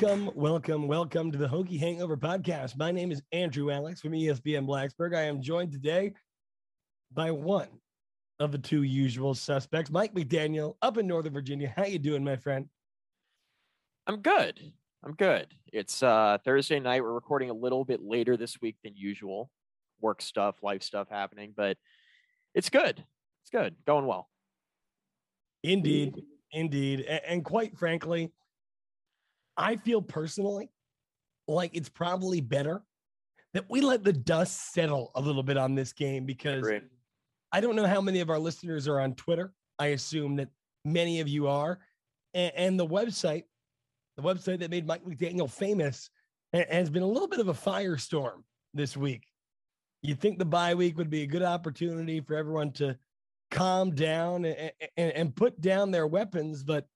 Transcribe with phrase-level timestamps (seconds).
[0.00, 2.74] Welcome, welcome, welcome to the Hokie Hangover Podcast.
[2.78, 5.14] My name is Andrew Alex from ESPN Blacksburg.
[5.14, 6.14] I am joined today
[7.12, 7.68] by one
[8.38, 11.70] of the two usual suspects, Mike McDaniel, up in Northern Virginia.
[11.76, 12.66] How you doing, my friend?
[14.06, 14.58] I'm good.
[15.04, 15.48] I'm good.
[15.70, 17.02] It's uh, Thursday night.
[17.02, 19.50] We're recording a little bit later this week than usual.
[20.00, 21.76] Work stuff, life stuff happening, but
[22.54, 23.04] it's good.
[23.42, 23.76] It's good.
[23.86, 24.30] Going well.
[25.62, 26.22] Indeed.
[26.52, 27.00] Indeed.
[27.00, 28.32] And, and quite frankly,
[29.56, 30.70] I feel personally
[31.48, 32.82] like it's probably better
[33.54, 36.64] that we let the dust settle a little bit on this game because
[37.52, 39.52] I don't know how many of our listeners are on Twitter.
[39.78, 40.48] I assume that
[40.84, 41.80] many of you are.
[42.32, 43.44] And, and the website,
[44.16, 46.10] the website that made Mike McDaniel famous,
[46.52, 48.42] has been a little bit of a firestorm
[48.74, 49.24] this week.
[50.02, 52.96] You think the bye week would be a good opportunity for everyone to
[53.50, 56.86] calm down and, and, and put down their weapons, but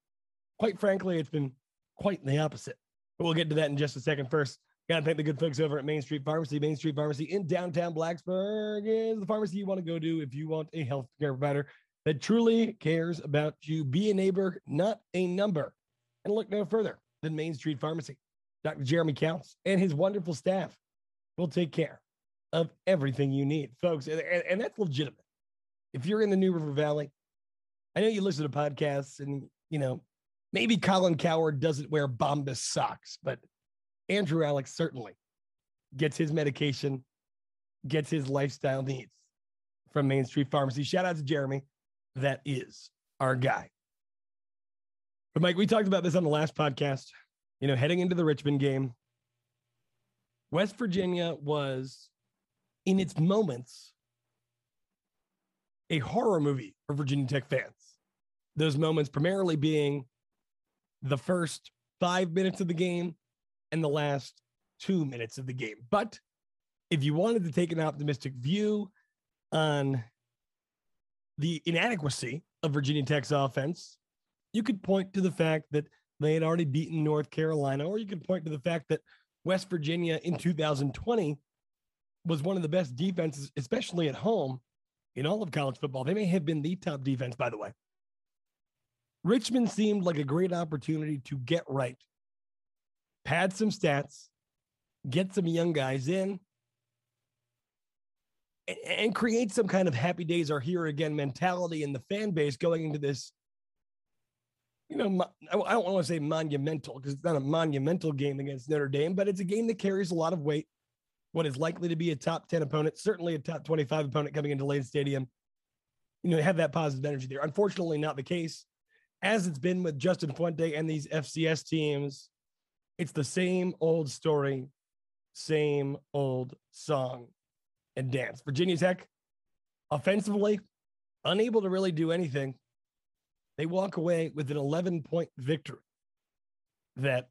[0.58, 1.52] quite frankly, it's been
[1.97, 2.77] quite the opposite.
[3.19, 4.31] But we'll get to that in just a second.
[4.31, 6.59] First, got to thank the good folks over at Main Street Pharmacy.
[6.59, 10.34] Main Street Pharmacy in downtown Blacksburg is the pharmacy you want to go to if
[10.34, 11.67] you want a health care provider
[12.05, 13.84] that truly cares about you.
[13.84, 15.75] Be a neighbor, not a number.
[16.25, 18.17] And look no further than Main Street Pharmacy.
[18.62, 18.83] Dr.
[18.83, 20.77] Jeremy Counts and his wonderful staff
[21.36, 22.01] will take care
[22.53, 24.06] of everything you need, folks.
[24.06, 25.20] And, and, and that's legitimate.
[25.92, 27.11] If you're in the New River Valley,
[27.95, 30.01] I know you listen to podcasts and, you know,
[30.55, 33.41] maybe Colin Cowherd doesn't wear Bombas socks, but
[34.08, 35.12] Andrew Alex certainly
[35.96, 37.05] gets his medication,
[37.88, 39.11] gets his lifestyle needs
[39.92, 40.84] from Main Street Pharmacy.
[40.84, 41.62] Shout out to Jeremy.
[42.14, 42.88] That is
[43.19, 43.68] our guy.
[45.34, 47.06] But Mike, we talked about this on the last podcast.
[47.61, 48.95] You know, heading into the Richmond game,
[50.52, 52.08] West Virginia was
[52.86, 53.92] in its moments
[55.90, 57.73] a horror movie for Virginia Tech fans.
[58.55, 60.05] Those moments primarily being
[61.05, 61.70] the first
[62.01, 63.15] five minutes of the game
[63.70, 64.41] and the last
[64.81, 65.77] two minutes of the game.
[65.91, 66.19] But
[66.91, 68.91] if you wanted to take an optimistic view
[69.53, 70.03] on
[71.39, 73.98] the inadequacy of Virginia Tech's offense,
[74.53, 75.87] you could point to the fact that
[76.20, 79.01] they had already beaten North Carolina, or you could point to the fact that
[79.45, 81.36] West Virginia in 2020
[82.25, 84.61] was one of the best defenses, especially at home
[85.17, 86.05] in all of college football.
[86.05, 87.73] They may have been the top defense, by the way.
[89.24, 91.96] Richmond seemed like a great opportunity to get right,
[93.24, 94.29] pad some stats,
[95.08, 96.39] get some young guys in,
[98.68, 102.30] and, and create some kind of happy days are here again mentality in the fan
[102.30, 103.33] base going into this
[104.90, 108.68] you know, I don't want to say monumental because it's not a monumental game against
[108.68, 110.68] Notre Dame, but it's a game that carries a lot of weight.
[111.33, 114.52] What is likely to be a top 10 opponent, certainly a top 25 opponent coming
[114.52, 115.27] into Lane Stadium.
[116.23, 117.41] You know, have that positive energy there.
[117.41, 118.67] Unfortunately, not the case.
[119.24, 122.29] As it's been with Justin Fuente and these FCS teams,
[122.98, 124.68] it's the same old story,
[125.33, 127.29] same old song
[127.96, 128.43] and dance.
[128.44, 129.08] Virginia Tech,
[129.90, 130.61] offensively,
[131.25, 132.55] unable to really do anything
[133.56, 135.79] they walk away with an 11 point victory
[136.96, 137.29] that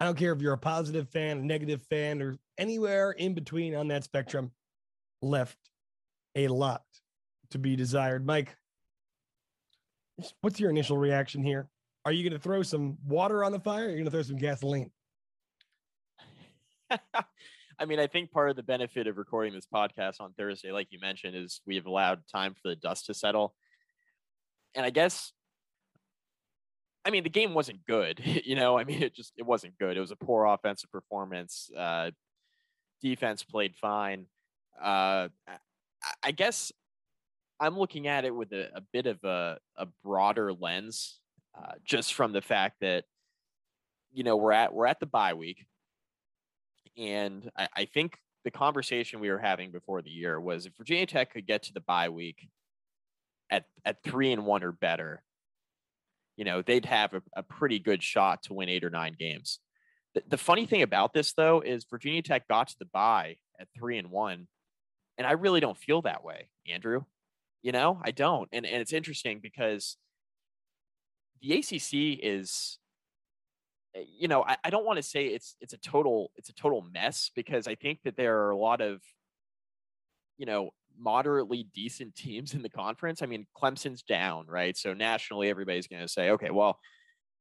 [0.00, 3.74] I don't care if you're a positive fan, a negative fan, or anywhere in between
[3.74, 4.50] on that spectrum,
[5.22, 5.56] left
[6.34, 6.82] a lot
[7.50, 8.26] to be desired.
[8.26, 8.56] Mike,
[10.40, 11.68] what's your initial reaction here?
[12.04, 13.84] Are you going to throw some water on the fire?
[13.84, 14.90] Or are you going to throw some gasoline?
[16.90, 20.88] I mean, I think part of the benefit of recording this podcast on Thursday, like
[20.90, 23.54] you mentioned, is we have allowed time for the dust to settle
[24.76, 25.32] and I guess
[27.04, 28.20] I mean, the game wasn't good.
[28.44, 29.96] You know, I mean, it just it wasn't good.
[29.96, 31.70] It was a poor offensive performance.
[31.76, 32.10] Uh,
[33.02, 34.26] defense played fine.
[34.80, 35.28] Uh,
[36.22, 36.70] I guess
[37.58, 41.20] I'm looking at it with a, a bit of a, a broader lens,
[41.56, 43.04] uh, just from the fact that
[44.12, 45.66] you know we're at we're at the bye week,
[46.96, 51.06] and I, I think the conversation we were having before the year was if Virginia
[51.06, 52.48] Tech could get to the bye week
[53.50, 55.22] at at three and one or better,
[56.36, 59.60] you know, they'd have a, a pretty good shot to win eight or nine games.
[60.14, 63.68] The, the funny thing about this though is Virginia Tech got to the bye at
[63.76, 64.46] three and one,
[65.16, 67.04] and I really don't feel that way, Andrew.
[67.66, 69.96] You know, I don't, and and it's interesting because
[71.42, 72.78] the ACC is
[73.96, 76.54] eh, you know I, I don't want to say it's it's a total it's a
[76.54, 79.02] total mess because i think that there are a lot of
[80.38, 83.20] you know moderately decent teams in the conference.
[83.20, 84.76] I mean, Clemson's down, right?
[84.76, 86.78] So nationally, everybody's going to say, okay, well,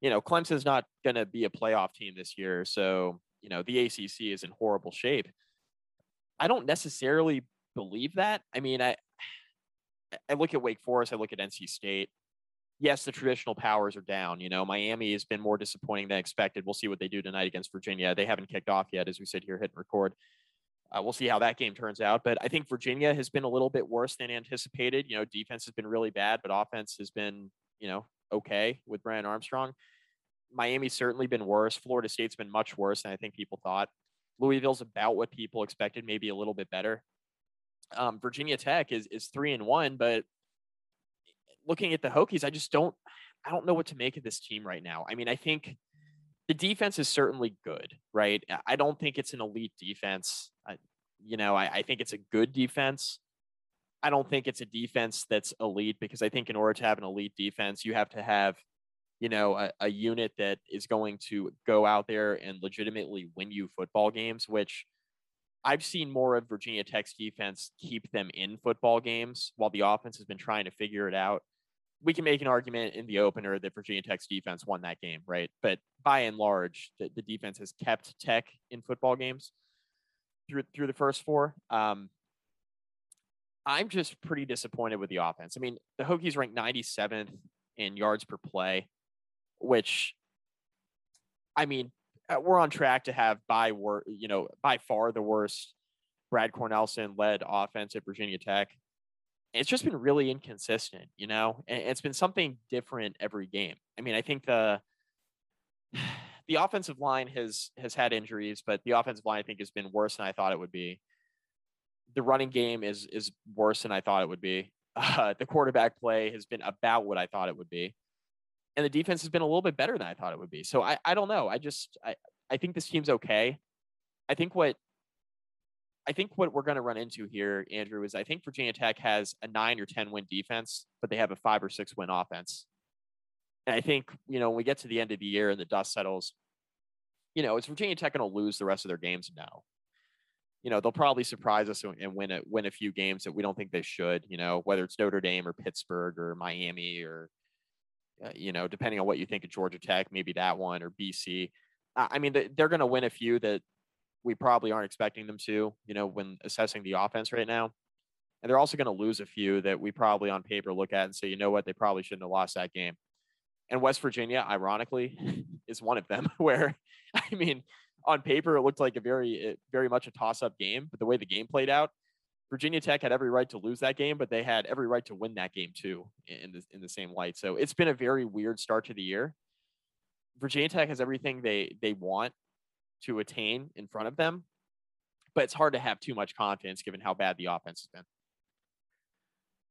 [0.01, 2.65] you know, Clemson's not going to be a playoff team this year.
[2.65, 5.27] So, you know, the ACC is in horrible shape.
[6.39, 7.43] I don't necessarily
[7.75, 8.41] believe that.
[8.55, 8.95] I mean, I,
[10.29, 12.09] I look at Wake Forest, I look at NC State.
[12.79, 14.39] yes, the traditional powers are down.
[14.39, 16.65] You know, Miami has been more disappointing than expected.
[16.65, 18.13] We'll see what they do tonight against Virginia.
[18.13, 20.13] They haven't kicked off yet, as we sit here hitting record.
[20.95, 22.21] Uh, we'll see how that game turns out.
[22.23, 25.05] But I think Virginia has been a little bit worse than anticipated.
[25.07, 27.49] You know, defense has been really bad, but offense has been,
[27.79, 29.73] you know, okay with Brennan Armstrong.
[30.53, 31.75] Miami's certainly been worse.
[31.75, 33.89] Florida State's been much worse than I think people thought.
[34.39, 37.03] Louisville's about what people expected, maybe a little bit better.
[37.95, 40.23] Um, Virginia Tech is is three and one, but
[41.67, 42.95] looking at the Hokies, I just don't
[43.45, 45.05] I don't know what to make of this team right now.
[45.09, 45.77] I mean, I think
[46.47, 48.43] the defense is certainly good, right?
[48.65, 50.51] I don't think it's an elite defense.
[50.67, 50.77] I,
[51.23, 53.19] you know, I, I think it's a good defense.
[54.03, 56.99] I don't think it's a defense that's elite because I think in order to have
[56.99, 58.55] an elite defense, you have to have,
[59.19, 63.51] you know, a, a unit that is going to go out there and legitimately win
[63.51, 64.85] you football games, which
[65.65, 70.17] I've seen more of Virginia Tech's defense keep them in football games while the offense
[70.17, 71.41] has been trying to figure it out
[72.05, 75.21] we can make an argument in the opener that Virginia Tech's defense won that game,
[75.25, 75.49] right?
[75.61, 79.51] But by and large, the, the defense has kept Tech in football games
[80.47, 81.55] through through the first four.
[81.71, 82.09] Um,
[83.65, 85.55] I'm just pretty disappointed with the offense.
[85.57, 87.29] I mean, the Hokies ranked 97th
[87.79, 88.87] in yards per play,
[89.59, 90.13] which,
[91.55, 91.91] I mean,
[92.41, 95.73] we're on track to have by wor- you know by far the worst
[96.31, 98.69] Brad Cornelsen led offense at Virginia Tech
[99.55, 103.75] it's just been really inconsistent, you know, and it's been something different every game.
[103.97, 104.81] I mean, I think the
[106.47, 109.91] the offensive line has has had injuries, but the offensive line I think has been
[109.91, 110.99] worse than I thought it would be.
[112.15, 114.71] The running game is is worse than I thought it would be.
[114.95, 117.95] Uh, the quarterback play has been about what I thought it would be,
[118.75, 120.63] and the defense has been a little bit better than I thought it would be.
[120.63, 121.47] So I I don't know.
[121.47, 122.15] I just I
[122.49, 123.59] I think this team's okay.
[124.29, 124.75] I think what
[126.07, 128.99] I think what we're going to run into here, Andrew, is I think Virginia Tech
[128.99, 132.09] has a nine or 10 win defense, but they have a five or six win
[132.09, 132.67] offense.
[133.65, 135.59] And I think, you know, when we get to the end of the year and
[135.59, 136.33] the dust settles,
[137.33, 139.31] you know, is Virginia Tech going to lose the rest of their games?
[139.35, 139.63] No.
[140.61, 143.41] You know, they'll probably surprise us and win a, win a few games that we
[143.41, 147.29] don't think they should, you know, whether it's Notre Dame or Pittsburgh or Miami or,
[148.23, 150.89] uh, you know, depending on what you think of Georgia Tech, maybe that one or
[150.89, 151.51] BC.
[151.95, 153.61] I mean, they're going to win a few that
[154.23, 157.71] we probably aren't expecting them to, you know, when assessing the offense right now.
[158.41, 161.05] And they're also going to lose a few that we probably on paper look at
[161.05, 162.95] and say, you know what, they probably shouldn't have lost that game.
[163.69, 166.75] And West Virginia, ironically, is one of them where,
[167.15, 167.63] I mean,
[168.05, 170.99] on paper, it looked like a very, eh, very much a toss up game, but
[170.99, 171.91] the way the game played out,
[172.49, 175.15] Virginia Tech had every right to lose that game, but they had every right to
[175.15, 177.37] win that game too in the, in the same light.
[177.37, 179.33] So it's been a very weird start to the year.
[180.39, 182.33] Virginia Tech has everything they they want
[183.03, 184.43] to attain in front of them.
[185.33, 188.03] But it's hard to have too much confidence given how bad the offense has been.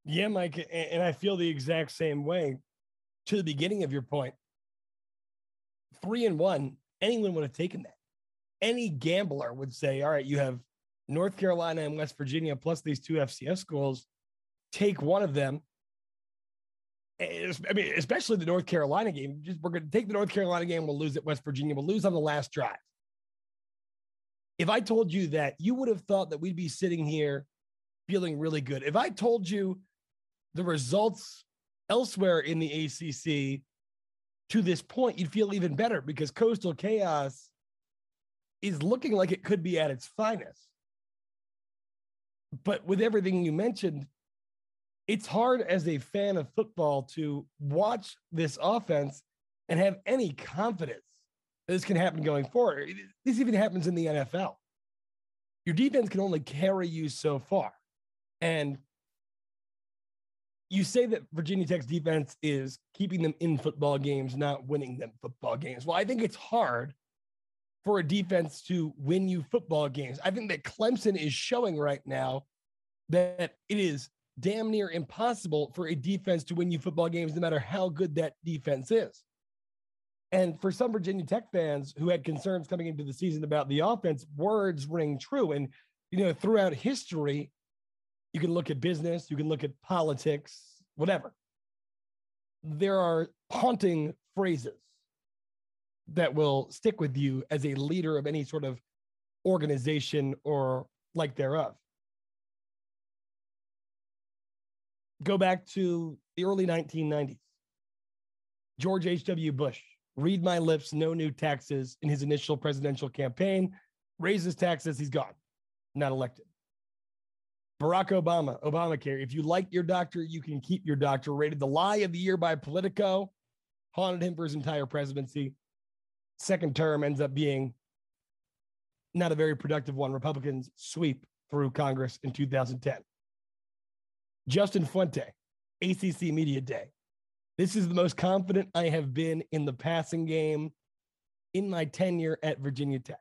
[0.04, 2.58] Yeah, Mike, and I feel the exact same way.
[3.28, 4.34] To the beginning of your point,
[6.02, 7.94] three and one, anyone would have taken that.
[8.60, 10.58] Any gambler would say, all right, you have
[11.08, 14.06] North Carolina and West Virginia plus these two FCS schools.
[14.72, 15.60] Take one of them.
[17.20, 19.38] I mean, especially the North Carolina game.
[19.42, 20.86] Just we're going to take the North Carolina game.
[20.86, 21.74] We'll lose at West Virginia.
[21.74, 22.76] We'll lose on the last drive
[24.58, 27.46] if I told you that, you would have thought that we'd be sitting here
[28.08, 28.82] feeling really good.
[28.82, 29.80] If I told you
[30.54, 31.44] the results
[31.88, 33.62] elsewhere in the ACC
[34.50, 37.48] to this point, you'd feel even better because Coastal Chaos
[38.62, 40.68] is looking like it could be at its finest.
[42.62, 44.06] But with everything you mentioned,
[45.06, 49.22] it's hard as a fan of football to watch this offense
[49.68, 51.04] and have any confidence
[51.66, 52.90] that this can happen going forward.
[53.24, 54.56] This even happens in the NFL.
[55.66, 57.72] Your defense can only carry you so far.
[58.40, 58.78] And
[60.70, 65.12] you say that Virginia Tech's defense is keeping them in football games, not winning them
[65.22, 65.86] football games.
[65.86, 66.94] Well, I think it's hard
[67.84, 70.18] for a defense to win you football games.
[70.24, 72.44] I think that Clemson is showing right now
[73.10, 74.08] that it is
[74.40, 78.14] damn near impossible for a defense to win you football games, no matter how good
[78.16, 79.22] that defense is.
[80.32, 83.80] And for some Virginia Tech fans who had concerns coming into the season about the
[83.80, 85.52] offense, words ring true.
[85.52, 85.68] And,
[86.10, 87.52] you know, throughout history,
[88.32, 91.32] you can look at business, you can look at politics, whatever.
[92.64, 94.83] There are haunting phrases
[96.12, 98.80] that will stick with you as a leader of any sort of
[99.46, 101.74] organization or like thereof.
[105.22, 107.38] Go back to the early 1990s.
[108.78, 109.52] George H.W.
[109.52, 109.80] Bush
[110.16, 113.72] read my lips, no new taxes in his initial presidential campaign,
[114.18, 115.32] raises taxes, he's gone,
[115.94, 116.44] not elected.
[117.80, 119.22] Barack Obama, Obamacare.
[119.22, 121.34] If you like your doctor, you can keep your doctor.
[121.34, 123.32] Rated the lie of the year by Politico,
[123.90, 125.54] haunted him for his entire presidency.
[126.38, 127.74] Second term ends up being
[129.14, 130.12] not a very productive one.
[130.12, 132.98] Republicans sweep through Congress in 2010.
[134.48, 135.32] Justin Fuente,
[135.82, 136.90] ACC Media Day.
[137.56, 140.72] This is the most confident I have been in the passing game
[141.54, 143.20] in my tenure at Virginia Tech.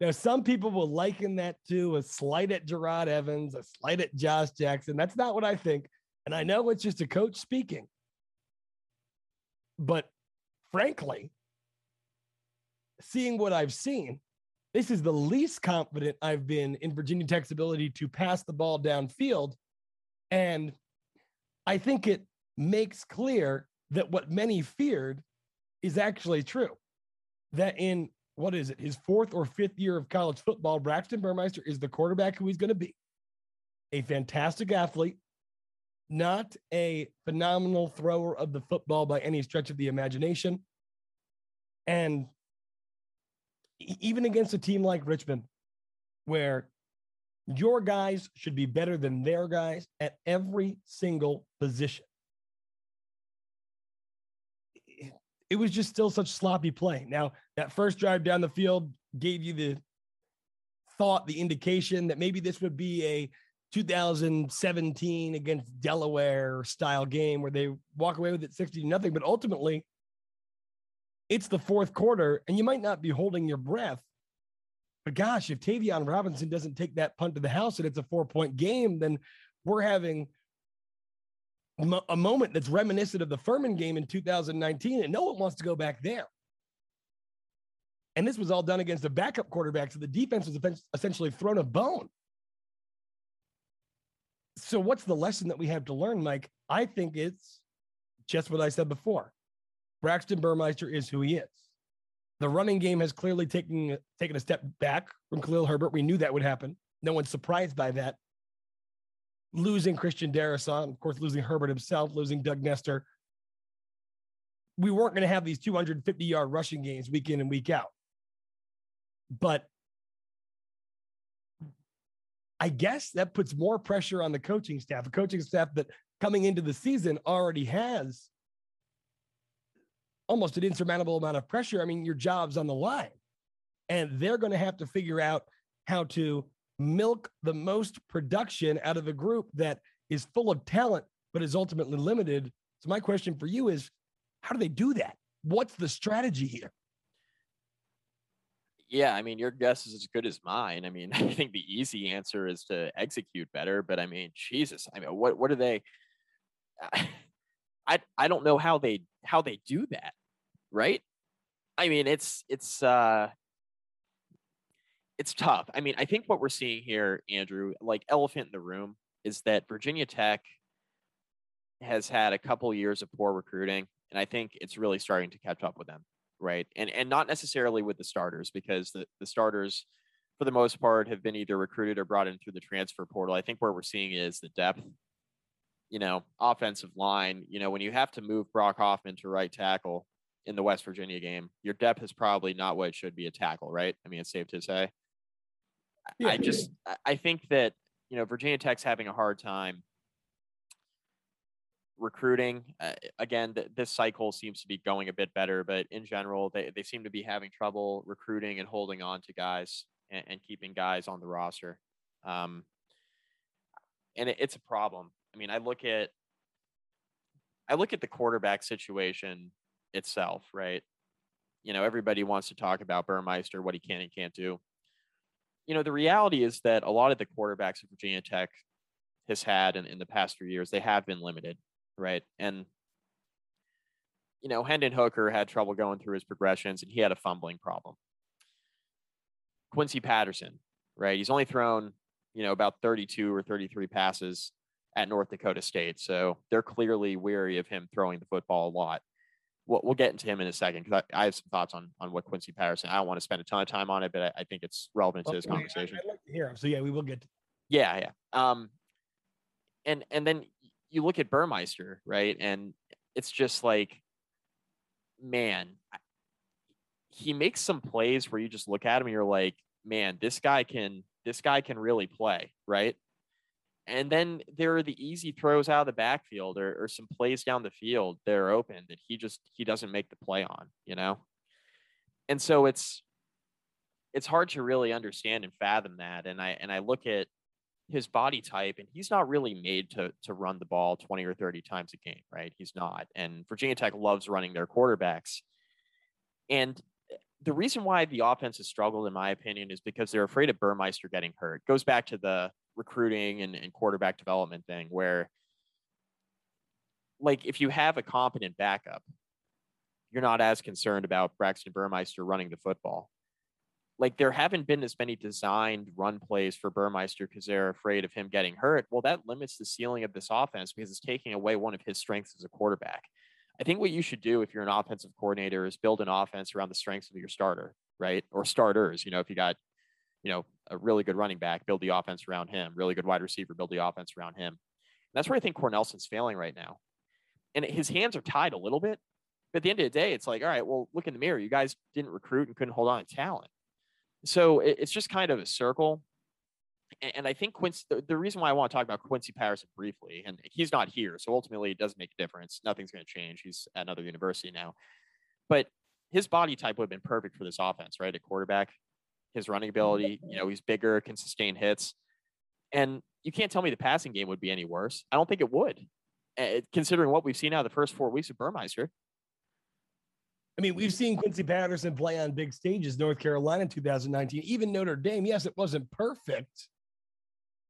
[0.00, 4.14] Now, some people will liken that to a slight at Jerod Evans, a slight at
[4.14, 4.96] Josh Jackson.
[4.96, 5.88] That's not what I think.
[6.26, 7.86] And I know it's just a coach speaking.
[9.78, 10.08] But
[10.72, 11.30] frankly,
[13.00, 14.20] seeing what I've seen,
[14.74, 18.78] this is the least confident I've been in Virginia Tech's ability to pass the ball
[18.78, 19.54] downfield.
[20.30, 20.72] And
[21.66, 22.26] I think it
[22.56, 25.22] makes clear that what many feared
[25.82, 26.76] is actually true.
[27.52, 31.62] That in what is it, his fourth or fifth year of college football, Braxton Burmeister
[31.64, 32.94] is the quarterback who he's going to be.
[33.92, 35.16] A fantastic athlete,
[36.10, 40.60] not a phenomenal thrower of the football by any stretch of the imagination.
[41.86, 42.26] And
[43.78, 45.42] even against a team like Richmond,
[46.24, 46.68] where
[47.46, 52.04] your guys should be better than their guys at every single position.
[55.48, 57.06] It was just still such sloppy play.
[57.08, 59.76] Now, that first drive down the field gave you the
[60.98, 63.30] thought, the indication that maybe this would be a
[63.72, 69.12] 2017 against Delaware style game where they walk away with it 60 to nothing.
[69.12, 69.84] But ultimately,
[71.28, 74.00] it's the fourth quarter, and you might not be holding your breath.
[75.04, 78.02] But gosh, if Tayvion Robinson doesn't take that punt to the house and it's a
[78.02, 79.18] four point game, then
[79.64, 80.28] we're having
[82.08, 85.64] a moment that's reminiscent of the Furman game in 2019, and no one wants to
[85.64, 86.26] go back there.
[88.14, 91.58] And this was all done against a backup quarterback, so the defense was essentially thrown
[91.58, 92.08] a bone.
[94.56, 96.48] So, what's the lesson that we have to learn, Mike?
[96.68, 97.60] I think it's
[98.26, 99.34] just what I said before.
[100.02, 101.48] Braxton Burmeister is who he is.
[102.40, 105.92] The running game has clearly taken, taken a step back from Khalil Herbert.
[105.92, 106.76] We knew that would happen.
[107.02, 108.16] No one's surprised by that.
[109.52, 113.04] Losing Christian Darrisaw, of course, losing Herbert himself, losing Doug Nester.
[114.76, 117.88] We weren't going to have these 250 yard rushing games week in and week out.
[119.30, 119.64] But
[122.60, 125.88] I guess that puts more pressure on the coaching staff, a coaching staff that
[126.20, 128.28] coming into the season already has
[130.28, 131.80] almost an insurmountable amount of pressure.
[131.80, 133.10] I mean, your job's on the line,
[133.88, 135.44] and they're going to have to figure out
[135.86, 136.44] how to
[136.78, 139.80] milk the most production out of a group that
[140.10, 141.04] is full of talent
[141.36, 142.50] but is ultimately limited.
[142.80, 143.90] So my question for you is,
[144.40, 145.16] how do they do that?
[145.42, 146.72] What's the strategy here?
[148.88, 150.86] Yeah, I mean, your guess is as good as mine.
[150.86, 154.88] I mean, I think the easy answer is to execute better, but I mean, Jesus,
[154.96, 155.82] I mean, what what do they?
[157.86, 160.14] I I don't know how they how they do that,
[160.70, 161.02] right?
[161.78, 163.28] I mean, it's it's uh
[165.18, 165.68] it's tough.
[165.74, 169.42] I mean, I think what we're seeing here, Andrew, like elephant in the room, is
[169.42, 170.42] that Virginia Tech
[171.80, 175.38] has had a couple years of poor recruiting, and I think it's really starting to
[175.38, 176.04] catch up with them,
[176.40, 176.66] right?
[176.76, 179.86] And and not necessarily with the starters, because the, the starters,
[180.38, 183.34] for the most part, have been either recruited or brought in through the transfer portal.
[183.34, 184.82] I think where we're seeing is the depth
[185.90, 189.52] you know, offensive line, you know, when you have to move Brock Hoffman to right
[189.52, 190.06] tackle
[190.44, 193.30] in the West Virginia game, your depth is probably not what it should be a
[193.30, 193.94] tackle, right?
[194.04, 194.90] I mean, it's safe to say.
[196.18, 196.28] Yeah.
[196.28, 196.70] I just,
[197.04, 197.72] I think that,
[198.10, 199.82] you know, Virginia Tech's having a hard time
[201.98, 202.62] recruiting.
[202.78, 206.50] Uh, again, th- this cycle seems to be going a bit better, but in general,
[206.50, 210.40] they, they seem to be having trouble recruiting and holding on to guys and, and
[210.46, 211.78] keeping guys on the roster.
[212.24, 212.64] Um,
[214.16, 215.10] and it, it's a problem.
[215.36, 216.08] I mean, I look at
[217.68, 219.50] I look at the quarterback situation
[219.92, 220.82] itself, right?
[221.62, 224.58] You know, everybody wants to talk about Burmeister, what he can and can't do.
[225.66, 228.50] You know, the reality is that a lot of the quarterbacks of Virginia Tech
[229.28, 231.58] has had in, in the past few years, they have been limited,
[231.98, 232.22] right?
[232.38, 232.64] And
[234.42, 237.58] you know, Hendon Hooker had trouble going through his progressions and he had a fumbling
[237.58, 237.96] problem.
[239.72, 240.60] Quincy Patterson,
[240.96, 241.18] right?
[241.18, 241.92] He's only thrown,
[242.32, 244.52] you know, about 32 or 33 passes
[244.96, 246.00] at North Dakota State.
[246.00, 249.02] So they're clearly weary of him throwing the football a lot.
[249.66, 251.90] We'll, we'll get into him in a second because I, I, have some thoughts on
[252.00, 252.88] on what Quincy Patterson.
[252.88, 254.62] I don't want to spend a ton of time on it, but I, I think
[254.62, 255.96] it's relevant well, to this conversation.
[255.96, 256.56] I, would like to hear him.
[256.56, 257.20] So yeah, we will get.
[257.20, 257.28] To-
[257.68, 258.10] yeah, yeah.
[258.32, 258.70] Um,
[259.84, 260.44] and and then
[260.90, 262.36] you look at Burmeister, right?
[262.38, 262.74] And
[263.14, 264.00] it's just like,
[265.22, 265.68] man,
[267.08, 270.38] he makes some plays where you just look at him and you're like, man, this
[270.38, 272.96] guy can this guy can really play, right?
[273.88, 277.44] And then there are the easy throws out of the backfield or, or some plays
[277.44, 280.66] down the field that are open that he just he doesn't make the play on,
[280.86, 281.18] you know?
[282.28, 283.02] And so it's
[284.12, 286.26] it's hard to really understand and fathom that.
[286.26, 287.28] And I and I look at
[287.88, 291.34] his body type and he's not really made to to run the ball 20 or
[291.34, 292.52] 30 times a game, right?
[292.58, 293.06] He's not.
[293.14, 295.42] And Virginia Tech loves running their quarterbacks.
[296.50, 300.24] And eh, the reason why the offense has struggled, in my opinion, is because they're
[300.24, 301.62] afraid of Burmeister getting hurt.
[301.66, 305.28] It goes back to the recruiting and, and quarterback development thing where
[307.20, 309.02] like if you have a competent backup,
[310.10, 313.10] you're not as concerned about Braxton Burmeister running the football.
[313.98, 318.12] Like there haven't been as many designed run plays for Burmeister because they're afraid of
[318.12, 318.86] him getting hurt.
[318.90, 321.98] Well, that limits the ceiling of this offense because it's taking away one of his
[321.98, 323.04] strengths as a quarterback.
[323.58, 326.54] I think what you should do if you're an offensive coordinator is build an offense
[326.54, 328.22] around the strengths of your starter, right?
[328.30, 329.06] Or starters.
[329.06, 329.56] You know, if you got
[330.26, 333.22] you know, a really good running back, build the offense around him, really good wide
[333.22, 334.48] receiver, build the offense around him.
[334.48, 334.58] And
[335.14, 336.78] that's where I think Cornelsen's failing right now.
[337.54, 338.98] And his hands are tied a little bit.
[339.52, 341.20] But at the end of the day, it's like, all right, well, look in the
[341.20, 341.38] mirror.
[341.38, 343.46] You guys didn't recruit and couldn't hold on to talent.
[344.24, 346.02] So it's just kind of a circle.
[347.14, 350.24] And I think Quincy, the reason why I want to talk about Quincy Patterson briefly,
[350.26, 351.18] and he's not here.
[351.20, 352.60] So ultimately, it doesn't make a difference.
[352.64, 353.42] Nothing's going to change.
[353.44, 354.74] He's at another university now.
[355.48, 355.68] But
[356.10, 358.12] his body type would have been perfect for this offense, right?
[358.12, 358.70] At quarterback,
[359.36, 360.20] his running ability.
[360.28, 361.94] You know, he's bigger, can sustain hits.
[362.72, 365.04] And you can't tell me the passing game would be any worse.
[365.12, 365.78] I don't think it would,
[366.38, 368.90] uh, considering what we've seen out of the first four weeks of Burmeister.
[370.58, 374.72] I mean, we've seen Quincy Patterson play on big stages, North Carolina in 2019, even
[374.72, 375.26] Notre Dame.
[375.26, 376.68] Yes, it wasn't perfect.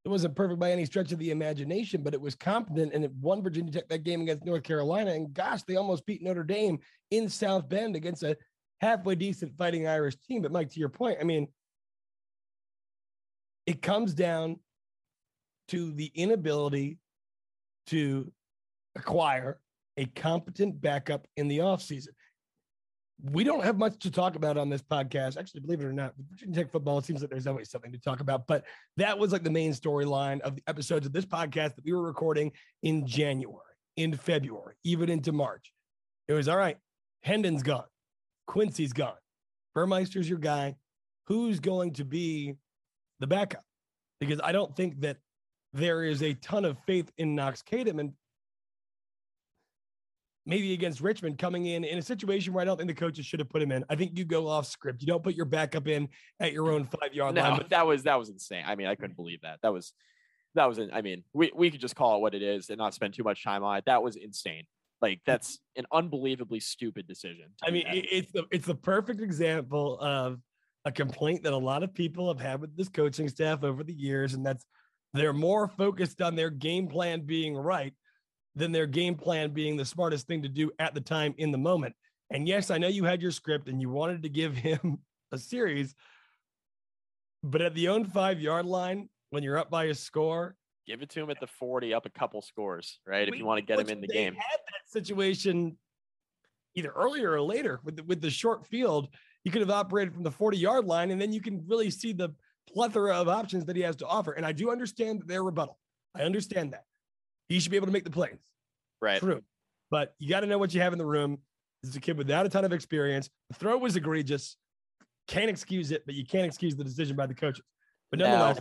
[0.05, 3.11] It wasn't perfect by any stretch of the imagination, but it was competent and it
[3.21, 5.11] won Virginia Tech that game against North Carolina.
[5.11, 6.79] And gosh, they almost beat Notre Dame
[7.11, 8.37] in South Bend against a
[8.81, 10.43] halfway decent fighting Irish team.
[10.43, 11.49] But Mike, to your point, I mean,
[13.67, 14.59] it comes down
[15.69, 16.99] to the inability
[17.89, 18.31] to
[18.95, 19.59] acquire
[19.97, 22.09] a competent backup in the offseason.
[23.33, 25.39] We don't have much to talk about on this podcast.
[25.39, 27.99] Actually, believe it or not, Virginia Tech football, it seems like there's always something to
[27.99, 28.47] talk about.
[28.47, 28.65] But
[28.99, 32.03] that was like the main storyline of the episodes of this podcast that we were
[32.03, 32.53] recording
[32.83, 33.59] in January,
[33.97, 35.73] in February, even into March.
[36.29, 36.77] It was all right.
[37.23, 37.87] Hendon's gone.
[38.47, 39.17] Quincy's gone.
[39.75, 40.77] Burmeister's your guy.
[41.27, 42.57] Who's going to be
[43.21, 43.63] the backup
[44.21, 45.19] because I don't think that
[45.73, 48.13] there is a ton of faith in Knox Kadum and
[50.47, 53.41] maybe against Richmond coming in in a situation where I don't think the coaches should
[53.41, 53.85] have put him in.
[53.91, 55.03] I think you go off script.
[55.03, 56.09] You don't put your backup in
[56.41, 57.57] at your own five yard no, line.
[57.59, 58.65] But that was that was insane.
[58.67, 59.59] I mean, I couldn't believe that.
[59.63, 59.93] That was
[60.55, 62.95] that was I mean, we we could just call it what it is and not
[62.95, 63.85] spend too much time on it.
[63.87, 64.65] That was insane.
[65.03, 67.47] Like that's an unbelievably stupid decision.
[67.63, 70.39] I mean, it's the it's the perfect example of
[70.87, 73.93] a complaint that a lot of people have had with this coaching staff over the
[73.93, 74.65] years, and that's
[75.13, 77.93] they're more focused on their game plan being right
[78.55, 81.59] than their game plan being the smartest thing to do at the time in the
[81.59, 81.95] moment.
[82.31, 84.99] And yes, I know you had your script and you wanted to give him
[85.33, 85.93] a series,
[87.43, 90.55] but at the own five yard line, when you're up by a score,
[90.87, 93.29] give it to him at the 40, up a couple scores, right?
[93.29, 94.35] We, if you want to get him in the game.
[94.35, 95.77] Had that situation
[96.77, 99.09] either earlier or later with the, with the short field
[99.47, 102.13] you could have operated from the 40 yard line, and then you can really see
[102.13, 102.31] the
[102.69, 104.33] plethora of options that he has to offer.
[104.33, 105.79] And I do understand their rebuttal.
[106.17, 106.83] I understand that.
[107.49, 108.41] He should be able to make the plays.
[109.01, 109.21] Right.
[109.21, 109.43] True.
[109.89, 111.39] But you got to know what you have in the room.
[111.81, 113.31] This is a kid without a ton of experience.
[113.51, 114.57] The throw was egregious.
[115.29, 117.63] Can't excuse it, but you can't excuse the decision by the coaches.
[118.11, 118.59] But nonetheless.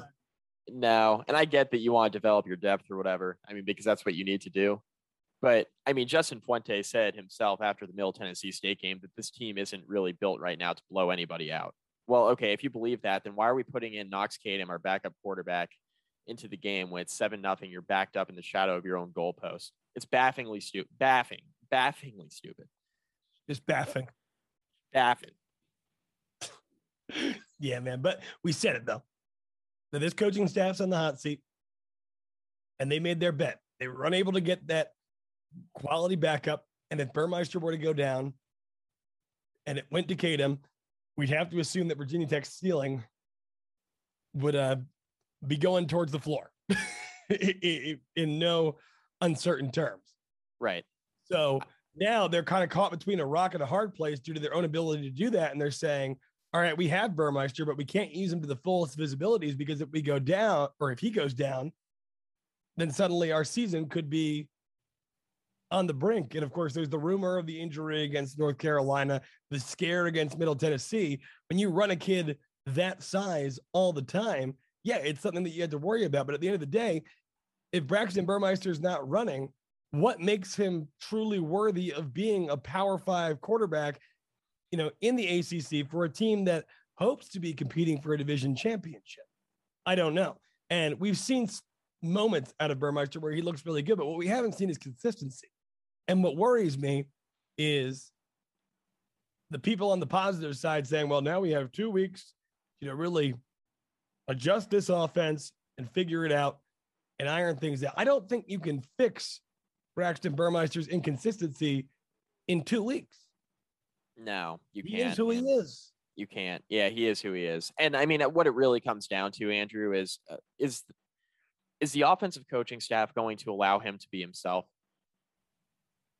[0.70, 1.24] No, no.
[1.28, 3.40] And I get that you want to develop your depth or whatever.
[3.50, 4.80] I mean, because that's what you need to do.
[5.46, 9.30] But I mean, Justin Fuente said himself after the Middle Tennessee State game that this
[9.30, 11.76] team isn't really built right now to blow anybody out.
[12.08, 14.80] Well, okay, if you believe that, then why are we putting in Knox Kadum, our
[14.80, 15.70] backup quarterback,
[16.26, 17.70] into the game when it's seven nothing?
[17.70, 19.70] You're backed up in the shadow of your own goalpost.
[19.96, 20.90] It's baffingly stupid.
[21.00, 22.66] Baffing, baffingly stupid.
[23.48, 24.08] Just baffing.
[24.96, 25.36] Baffing.
[27.60, 28.02] yeah, man.
[28.02, 29.04] But we said it though.
[29.92, 31.42] That this coaching staff's on the hot seat,
[32.80, 33.60] and they made their bet.
[33.80, 34.94] They were unable to get that
[35.74, 36.66] quality backup.
[36.92, 38.34] And if Burmeister were to go down
[39.66, 40.60] and it went to Kadum,
[41.18, 43.04] we'd have to assume that Virginia Tech's ceiling
[44.34, 44.78] would uh,
[45.48, 46.52] be going towards the floor
[47.30, 48.76] in no
[49.22, 50.04] uncertain terms.
[50.60, 50.84] Right.
[51.24, 51.62] So
[51.96, 54.54] now they're kind of caught between a rock and a hard place due to their
[54.54, 55.52] own ability to do that.
[55.52, 56.18] And they're saying,
[56.54, 59.82] all right, we have Burmeister, but we can't use him to the fullest visibilities because
[59.82, 61.72] if we go down or if he goes down,
[62.78, 64.48] then suddenly our season could be
[65.76, 66.36] on the brink.
[66.36, 70.38] And of course, there's the rumor of the injury against North Carolina, the scare against
[70.38, 71.20] Middle Tennessee.
[71.50, 74.54] When you run a kid that size all the time,
[74.86, 76.28] yeah, it's something that you had to worry about.
[76.28, 77.04] But at the end of the day,
[77.74, 79.50] if Braxton Burmeister is not running,
[79.92, 84.00] what makes him truly worthy of being a power five quarterback,
[84.72, 86.64] you know, in the ACC for a team that
[86.98, 89.26] hopes to be competing for a division championship?
[89.86, 90.38] I don't know.
[90.70, 91.50] And we've seen
[92.02, 94.78] moments out of Burmeister where he looks really good, but what we haven't seen is
[94.78, 95.50] consistency.
[96.08, 97.06] And what worries me
[97.58, 98.12] is
[99.50, 102.34] the people on the positive side saying, well, now we have two weeks,
[102.80, 103.36] you know, really
[104.28, 106.60] adjust this offense and figure it out
[107.20, 107.94] and iron things out.
[107.98, 109.42] I don't think you can fix
[109.96, 111.88] Braxton Burmeister's inconsistency
[112.48, 113.18] in two weeks.
[114.18, 115.04] No, you he can't.
[115.04, 115.92] He is who he is.
[116.16, 116.64] You can't.
[116.70, 117.72] Yeah, he is who he is.
[117.78, 120.84] And I mean, what it really comes down to, Andrew, is uh, is
[121.82, 124.66] is the offensive coaching staff going to allow him to be himself?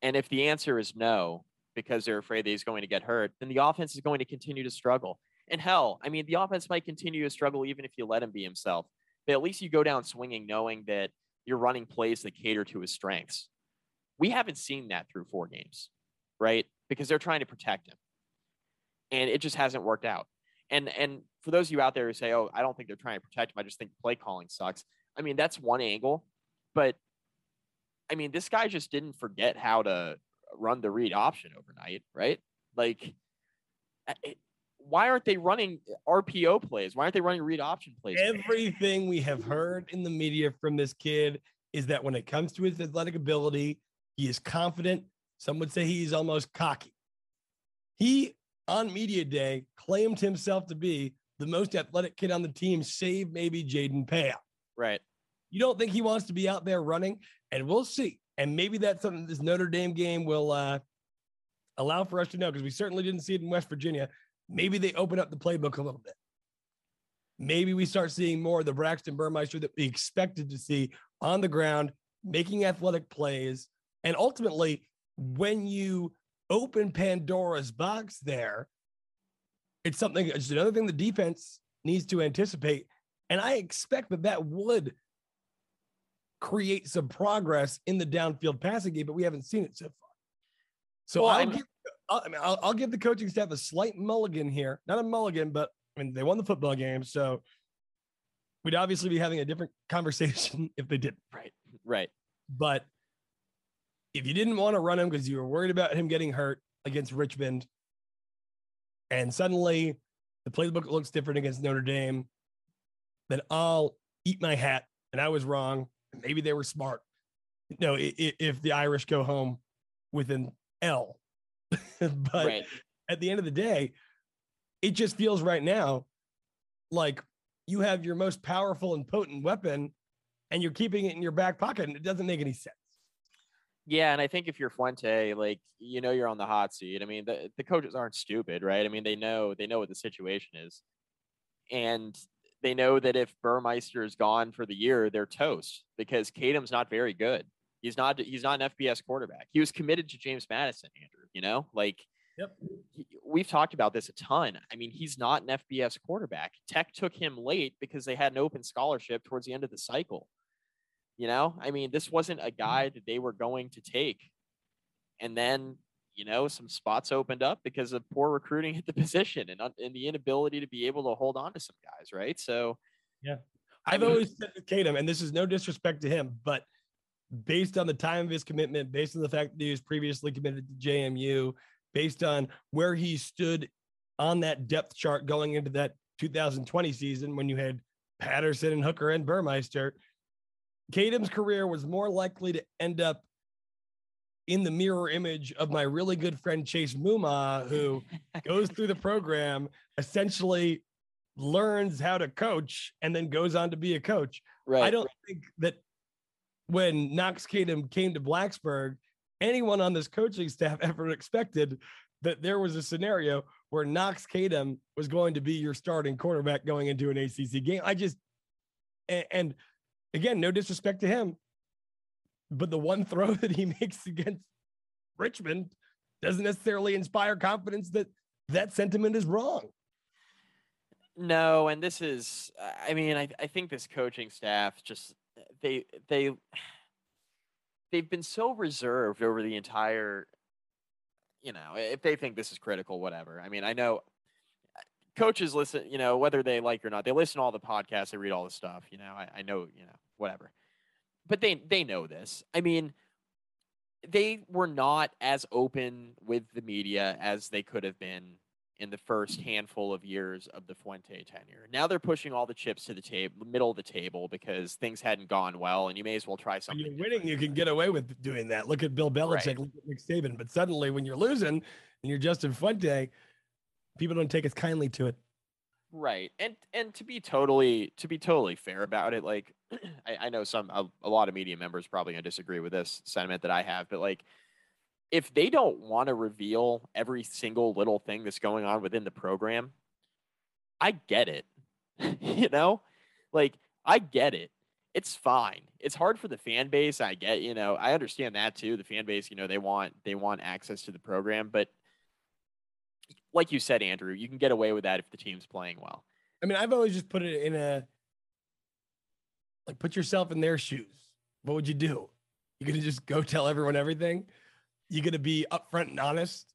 [0.06, 3.32] And if the answer is no, because they're afraid that he's going to get hurt,
[3.40, 5.20] then the offense is going to continue to struggle.
[5.48, 8.30] And hell, I mean, the offense might continue to struggle even if you let him
[8.30, 8.86] be himself.
[9.26, 11.10] But at least you go down swinging knowing that
[11.48, 13.50] you're running plays that cater to his strengths.
[14.20, 15.90] We haven't seen that through four games,
[16.40, 16.68] right?
[16.88, 17.98] Because they're trying to protect him.
[19.10, 20.28] And it just hasn't worked out.
[20.70, 22.96] And and for those of you out there who say, "Oh, I don't think they're
[22.96, 23.56] trying to protect him.
[23.58, 24.86] I just think play calling sucks."
[25.18, 26.26] I mean, that's one angle,
[26.76, 26.96] but
[28.12, 30.18] I mean, this guy just didn't forget how to
[30.58, 32.40] run the read option overnight, right?
[32.76, 33.14] Like,
[34.24, 34.38] it,
[34.78, 36.96] why aren't they running RPO plays?
[36.96, 38.18] Why aren't they running read option plays?
[38.22, 41.42] Everything we have heard in the media from this kid
[41.74, 43.80] is that when it comes to his athletic ability,
[44.16, 45.04] he is confident.
[45.38, 46.94] Some would say he's almost cocky.
[47.98, 48.36] He,
[48.68, 53.32] on media day, claimed himself to be the most athletic kid on the team, save
[53.32, 54.34] maybe Jaden Payoute.
[54.78, 55.02] Right.
[55.56, 57.20] You don't think he wants to be out there running?
[57.50, 58.20] And we'll see.
[58.38, 60.80] And maybe that's something this Notre Dame game will uh,
[61.78, 64.10] allow for us to know because we certainly didn't see it in West Virginia.
[64.50, 66.16] Maybe they open up the playbook a little bit.
[67.40, 70.90] Maybe we start seeing more of the Braxton Burmeister that we expected to see
[71.22, 71.94] on the ground,
[72.26, 73.70] making athletic plays.
[74.04, 74.84] And ultimately,
[75.16, 76.12] when you
[76.50, 78.68] open Pandora's box there,
[79.86, 82.88] it's something, it's another thing the defense needs to anticipate.
[83.30, 84.94] And I expect that that would
[86.46, 90.10] create some progress in the downfield passing game, but we haven't seen it so far.
[91.08, 91.64] So Well, I'll, give,
[92.08, 94.80] I'll, I mean, I'll, I'll give the coaching staff a slight mulligan here.
[94.88, 97.04] Not a mulligan, but I mean, they won the football game.
[97.04, 97.42] So
[98.64, 101.18] we'd obviously be having a different conversation if they didn't.
[101.34, 101.52] Right.
[101.84, 102.10] Right.
[102.48, 102.86] But
[104.14, 106.62] if you didn't want to run him because you were worried about him getting hurt
[106.86, 107.66] against Richmond,
[109.10, 109.96] and suddenly
[110.46, 112.28] the playbook looks different against Notre Dame,
[113.30, 114.86] then I'll eat my hat.
[115.12, 115.88] And I was wrong.
[116.22, 117.02] Maybe they were smart.
[117.80, 119.60] No, i- i- if the Irish go home
[120.12, 120.52] with an
[120.82, 121.20] L,
[122.00, 122.66] but right.
[123.10, 123.94] at the end of the day,
[124.82, 126.06] it just feels right now
[126.92, 127.24] like
[127.68, 129.92] you have your most powerful and potent weapon
[130.52, 132.76] and you're keeping it in your back pocket and it doesn't make any sense.
[133.88, 137.02] Yeah, and I think if you're Fuente, like you know you're on the hot seat.
[137.02, 138.86] I mean, the, the coaches aren't stupid, right?
[138.86, 140.82] I mean, they know they know what the situation is.
[141.72, 142.18] And
[142.66, 146.90] they know that if Burmeister is gone for the year, they're toast because Kadum's not
[146.90, 147.46] very good.
[147.82, 149.48] He's not he's not an FBS quarterback.
[149.54, 151.68] He was committed to James Madison, Andrew, you know?
[151.76, 152.00] Like
[152.40, 152.58] Yep.
[152.90, 154.60] he- we've talked about this a ton.
[154.72, 156.54] I mean, he's not an FBS quarterback.
[156.68, 159.78] Tech took him late because they had an open scholarship towards the end of the
[159.78, 160.28] cycle.
[161.18, 162.96] You know, I mean, this wasn't a guy mm-hmm.
[162.96, 164.32] that they were going to take.
[165.22, 165.78] And then,
[166.16, 169.94] you know, some spots opened up because of poor recruiting at the position and, and
[169.94, 172.40] the inability to be able to hold on to some guys, right?
[172.40, 172.78] So,
[173.22, 173.38] yeah,
[173.86, 176.64] I've always said with Kadum, and this is no disrespect to him, but
[177.46, 180.32] based on the time of his commitment, based on the fact that he was previously
[180.32, 181.54] committed to JMU,
[181.94, 183.70] based on where he stood
[184.18, 187.80] on that depth chart going into that 2020 season when you had
[188.20, 189.94] Patterson and Hooker and Burmeister,
[190.92, 193.24] Kadum's career was more likely to end up
[194.48, 198.04] in the mirror image of my really good friend Chase Muma, who
[198.46, 200.84] goes through the program, essentially
[201.38, 204.42] learns how to coach, and then goes on to be a coach.
[204.66, 204.84] right.
[204.84, 205.76] I don't think that
[206.68, 208.98] when Knox Kadum came to Blacksburg,
[209.42, 211.80] anyone on this coaching staff ever expected
[212.22, 216.66] that there was a scenario where Knox Kadum was going to be your starting quarterback
[216.66, 217.82] going into an ACC game.
[217.84, 218.18] I just,
[219.10, 219.54] and, and
[220.14, 221.36] again, no disrespect to him,
[222.52, 224.42] but the one throw that he makes against
[225.18, 225.72] Richmond
[226.22, 228.08] doesn't necessarily inspire confidence that
[228.50, 229.70] that sentiment is wrong.
[231.18, 232.52] No, and this is
[232.88, 235.14] I mean, I I think this coaching staff just
[235.62, 236.32] they they
[237.92, 240.28] they've been so reserved over the entire
[241.46, 243.40] you know, if they think this is critical, whatever.
[243.40, 243.98] I mean, I know
[244.76, 244.82] uh,
[245.16, 248.10] coaches listen, you know, whether they like or not, they listen to all the podcasts,
[248.10, 249.14] they read all the stuff, you know.
[249.16, 250.52] I, I know, you know, whatever.
[251.28, 252.44] But they they know this.
[252.54, 252.94] I mean,
[254.08, 258.38] they were not as open with the media as they could have been
[258.80, 261.68] in the first handful of years of the Fuente tenure.
[261.72, 265.00] Now they're pushing all the chips to the table, middle of the table, because things
[265.02, 266.84] hadn't gone well, and you may as well try something.
[266.84, 268.68] When you're winning, you can get away with doing that.
[268.68, 269.60] Look at Bill Belichick, right.
[269.60, 270.38] look at Nick Saban.
[270.38, 271.64] But suddenly, when you're losing and
[272.04, 273.10] you're Justin Fuente,
[273.98, 275.16] people don't take as kindly to it.
[275.92, 279.54] Right, and and to be totally to be totally fair about it, like
[280.08, 283.02] I, I know some a, a lot of media members probably gonna disagree with this
[283.06, 284.24] sentiment that I have, but like
[285.12, 289.12] if they don't want to reveal every single little thing that's going on within the
[289.12, 289.72] program,
[290.82, 291.46] I get it.
[292.20, 292.82] you know,
[293.32, 293.54] like
[293.86, 294.52] I get it.
[294.94, 295.62] It's fine.
[295.80, 297.02] It's hard for the fan base.
[297.02, 298.78] I get, you know, I understand that too.
[298.78, 301.70] The fan base, you know, they want they want access to the program, but
[303.34, 306.06] like you said, Andrew, you can get away with that if the team's playing well.
[306.42, 307.86] I mean, I've always just put it in a
[309.68, 311.10] like put yourself in their shoes.
[311.44, 312.10] What would you do?
[312.60, 314.26] You're gonna just go tell everyone everything?
[314.90, 316.54] You're gonna be upfront and honest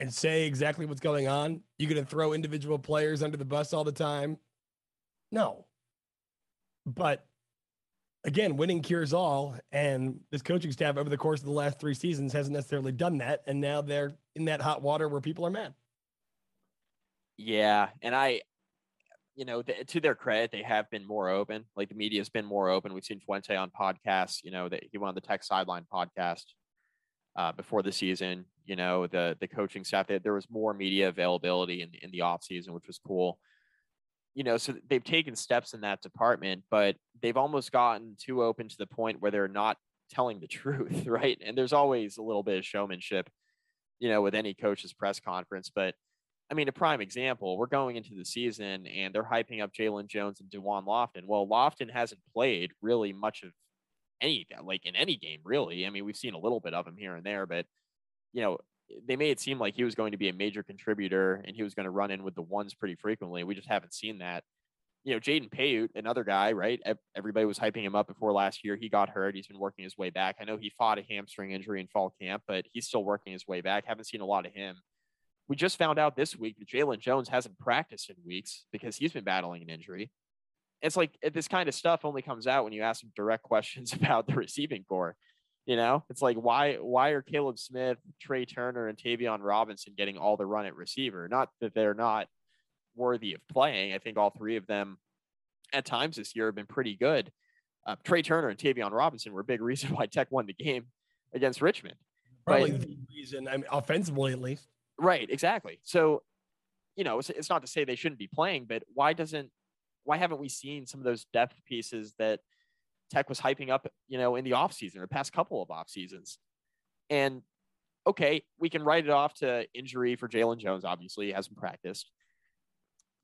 [0.00, 1.60] and say exactly what's going on?
[1.78, 4.38] You're gonna throw individual players under the bus all the time?
[5.30, 5.66] No.
[6.86, 7.26] But
[8.24, 11.94] again, winning cures all, and this coaching staff over the course of the last three
[11.94, 15.50] seasons hasn't necessarily done that, and now they're in that hot water where people are
[15.50, 15.74] mad.
[17.36, 18.42] Yeah, and I,
[19.36, 21.64] you know, th- to their credit, they have been more open.
[21.76, 22.92] Like the media has been more open.
[22.92, 24.38] We've seen Fuente on podcasts.
[24.42, 26.44] You know, that he went on the Tech Sideline podcast
[27.36, 28.44] uh, before the season.
[28.66, 30.06] You know, the the coaching staff.
[30.06, 33.38] They, there was more media availability in in the off season, which was cool.
[34.34, 38.68] You know, so they've taken steps in that department, but they've almost gotten too open
[38.68, 39.76] to the point where they're not
[40.10, 41.38] telling the truth, right?
[41.44, 43.28] And there's always a little bit of showmanship,
[43.98, 45.94] you know, with any coach's press conference, but
[46.50, 50.08] I mean, a prime example, we're going into the season and they're hyping up Jalen
[50.08, 51.24] Jones and Da'Wain Lofton.
[51.24, 53.52] Well, Lofton hasn't played really much of
[54.20, 55.86] any, like in any game, really.
[55.86, 57.66] I mean, we've seen a little bit of him here and there, but,
[58.32, 58.58] you know,
[59.06, 61.62] they made it seem like he was going to be a major contributor and he
[61.62, 63.44] was going to run in with the ones pretty frequently.
[63.44, 64.42] We just haven't seen that.
[65.04, 66.82] You know, Jaden Payoute, another guy, right?
[67.16, 68.76] Everybody was hyping him up before last year.
[68.76, 69.36] He got hurt.
[69.36, 70.36] He's been working his way back.
[70.40, 73.46] I know he fought a hamstring injury in fall camp, but he's still working his
[73.46, 73.86] way back.
[73.86, 74.76] Haven't seen a lot of him.
[75.50, 79.12] We just found out this week that Jalen Jones hasn't practiced in weeks because he's
[79.12, 80.12] been battling an injury.
[80.80, 83.92] It's like this kind of stuff only comes out when you ask them direct questions
[83.92, 85.16] about the receiving corps.
[85.66, 90.16] You know, it's like why why are Caleb Smith, Tre Turner, and Tayvion Robinson getting
[90.16, 91.26] all the run at receiver?
[91.28, 92.28] Not that they're not
[92.94, 93.92] worthy of playing.
[93.92, 94.98] I think all three of them
[95.72, 97.32] at times this year have been pretty good.
[97.84, 100.86] Uh, Tre Turner and Tayvion Robinson were a big reason why Tech won the game
[101.34, 101.96] against Richmond.
[102.46, 104.68] Probably but, the reason, I mean, offensively at least.
[105.00, 105.80] Right, exactly.
[105.82, 106.22] So,
[106.94, 109.50] you know, it's, it's not to say they shouldn't be playing, but why doesn't
[110.04, 112.40] why haven't we seen some of those depth pieces that
[113.10, 116.38] Tech was hyping up, you know, in the offseason or past couple of off seasons?
[117.08, 117.42] And
[118.06, 120.84] okay, we can write it off to injury for Jalen Jones.
[120.84, 122.10] Obviously, he hasn't practiced.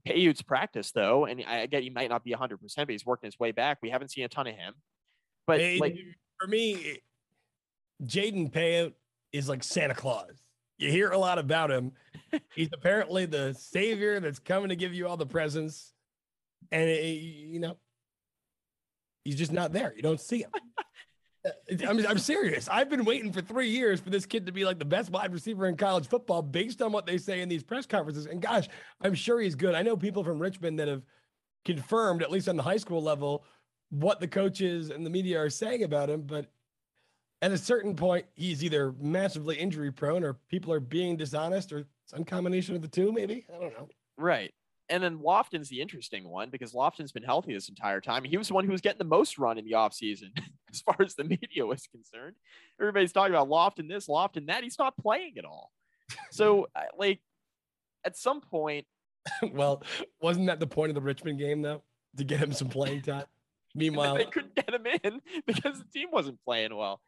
[0.08, 3.26] Payoute's practice though, and I get he might not be 100, percent but he's working
[3.28, 3.78] his way back.
[3.82, 4.74] We haven't seen a ton of him.
[5.46, 5.98] But hey, like
[6.40, 7.00] for me,
[8.02, 8.94] Jaden Payoute
[9.32, 10.45] is like Santa Claus
[10.78, 11.92] you hear a lot about him.
[12.54, 15.92] He's apparently the savior that's coming to give you all the presents,
[16.70, 17.76] and it, you know,
[19.24, 19.92] he's just not there.
[19.94, 20.50] You don't see him.
[21.46, 22.68] Uh, I'm, I'm serious.
[22.68, 25.32] I've been waiting for three years for this kid to be like the best wide
[25.32, 28.26] receiver in college football based on what they say in these press conferences.
[28.26, 28.68] And gosh,
[29.00, 29.76] I'm sure he's good.
[29.76, 31.02] I know people from Richmond that have
[31.64, 33.44] confirmed, at least on the high school level,
[33.90, 36.22] what the coaches and the media are saying about him.
[36.22, 36.50] But
[37.42, 41.86] at a certain point, he's either massively injury prone or people are being dishonest or
[42.06, 43.46] some combination of the two, maybe.
[43.54, 43.88] I don't know.
[44.16, 44.52] Right.
[44.88, 48.24] And then Lofton's the interesting one because Lofton's been healthy this entire time.
[48.24, 50.30] He was the one who was getting the most run in the offseason
[50.72, 52.36] as far as the media was concerned.
[52.80, 54.62] Everybody's talking about Lofton this, Lofton that.
[54.62, 55.72] He's not playing at all.
[56.30, 56.68] So,
[56.98, 57.20] like,
[58.04, 58.86] at some point.
[59.52, 59.82] well,
[60.20, 61.82] wasn't that the point of the Richmond game, though?
[62.16, 63.24] To get him some playing time?
[63.74, 67.00] Meanwhile, they couldn't get him in because the team wasn't playing well.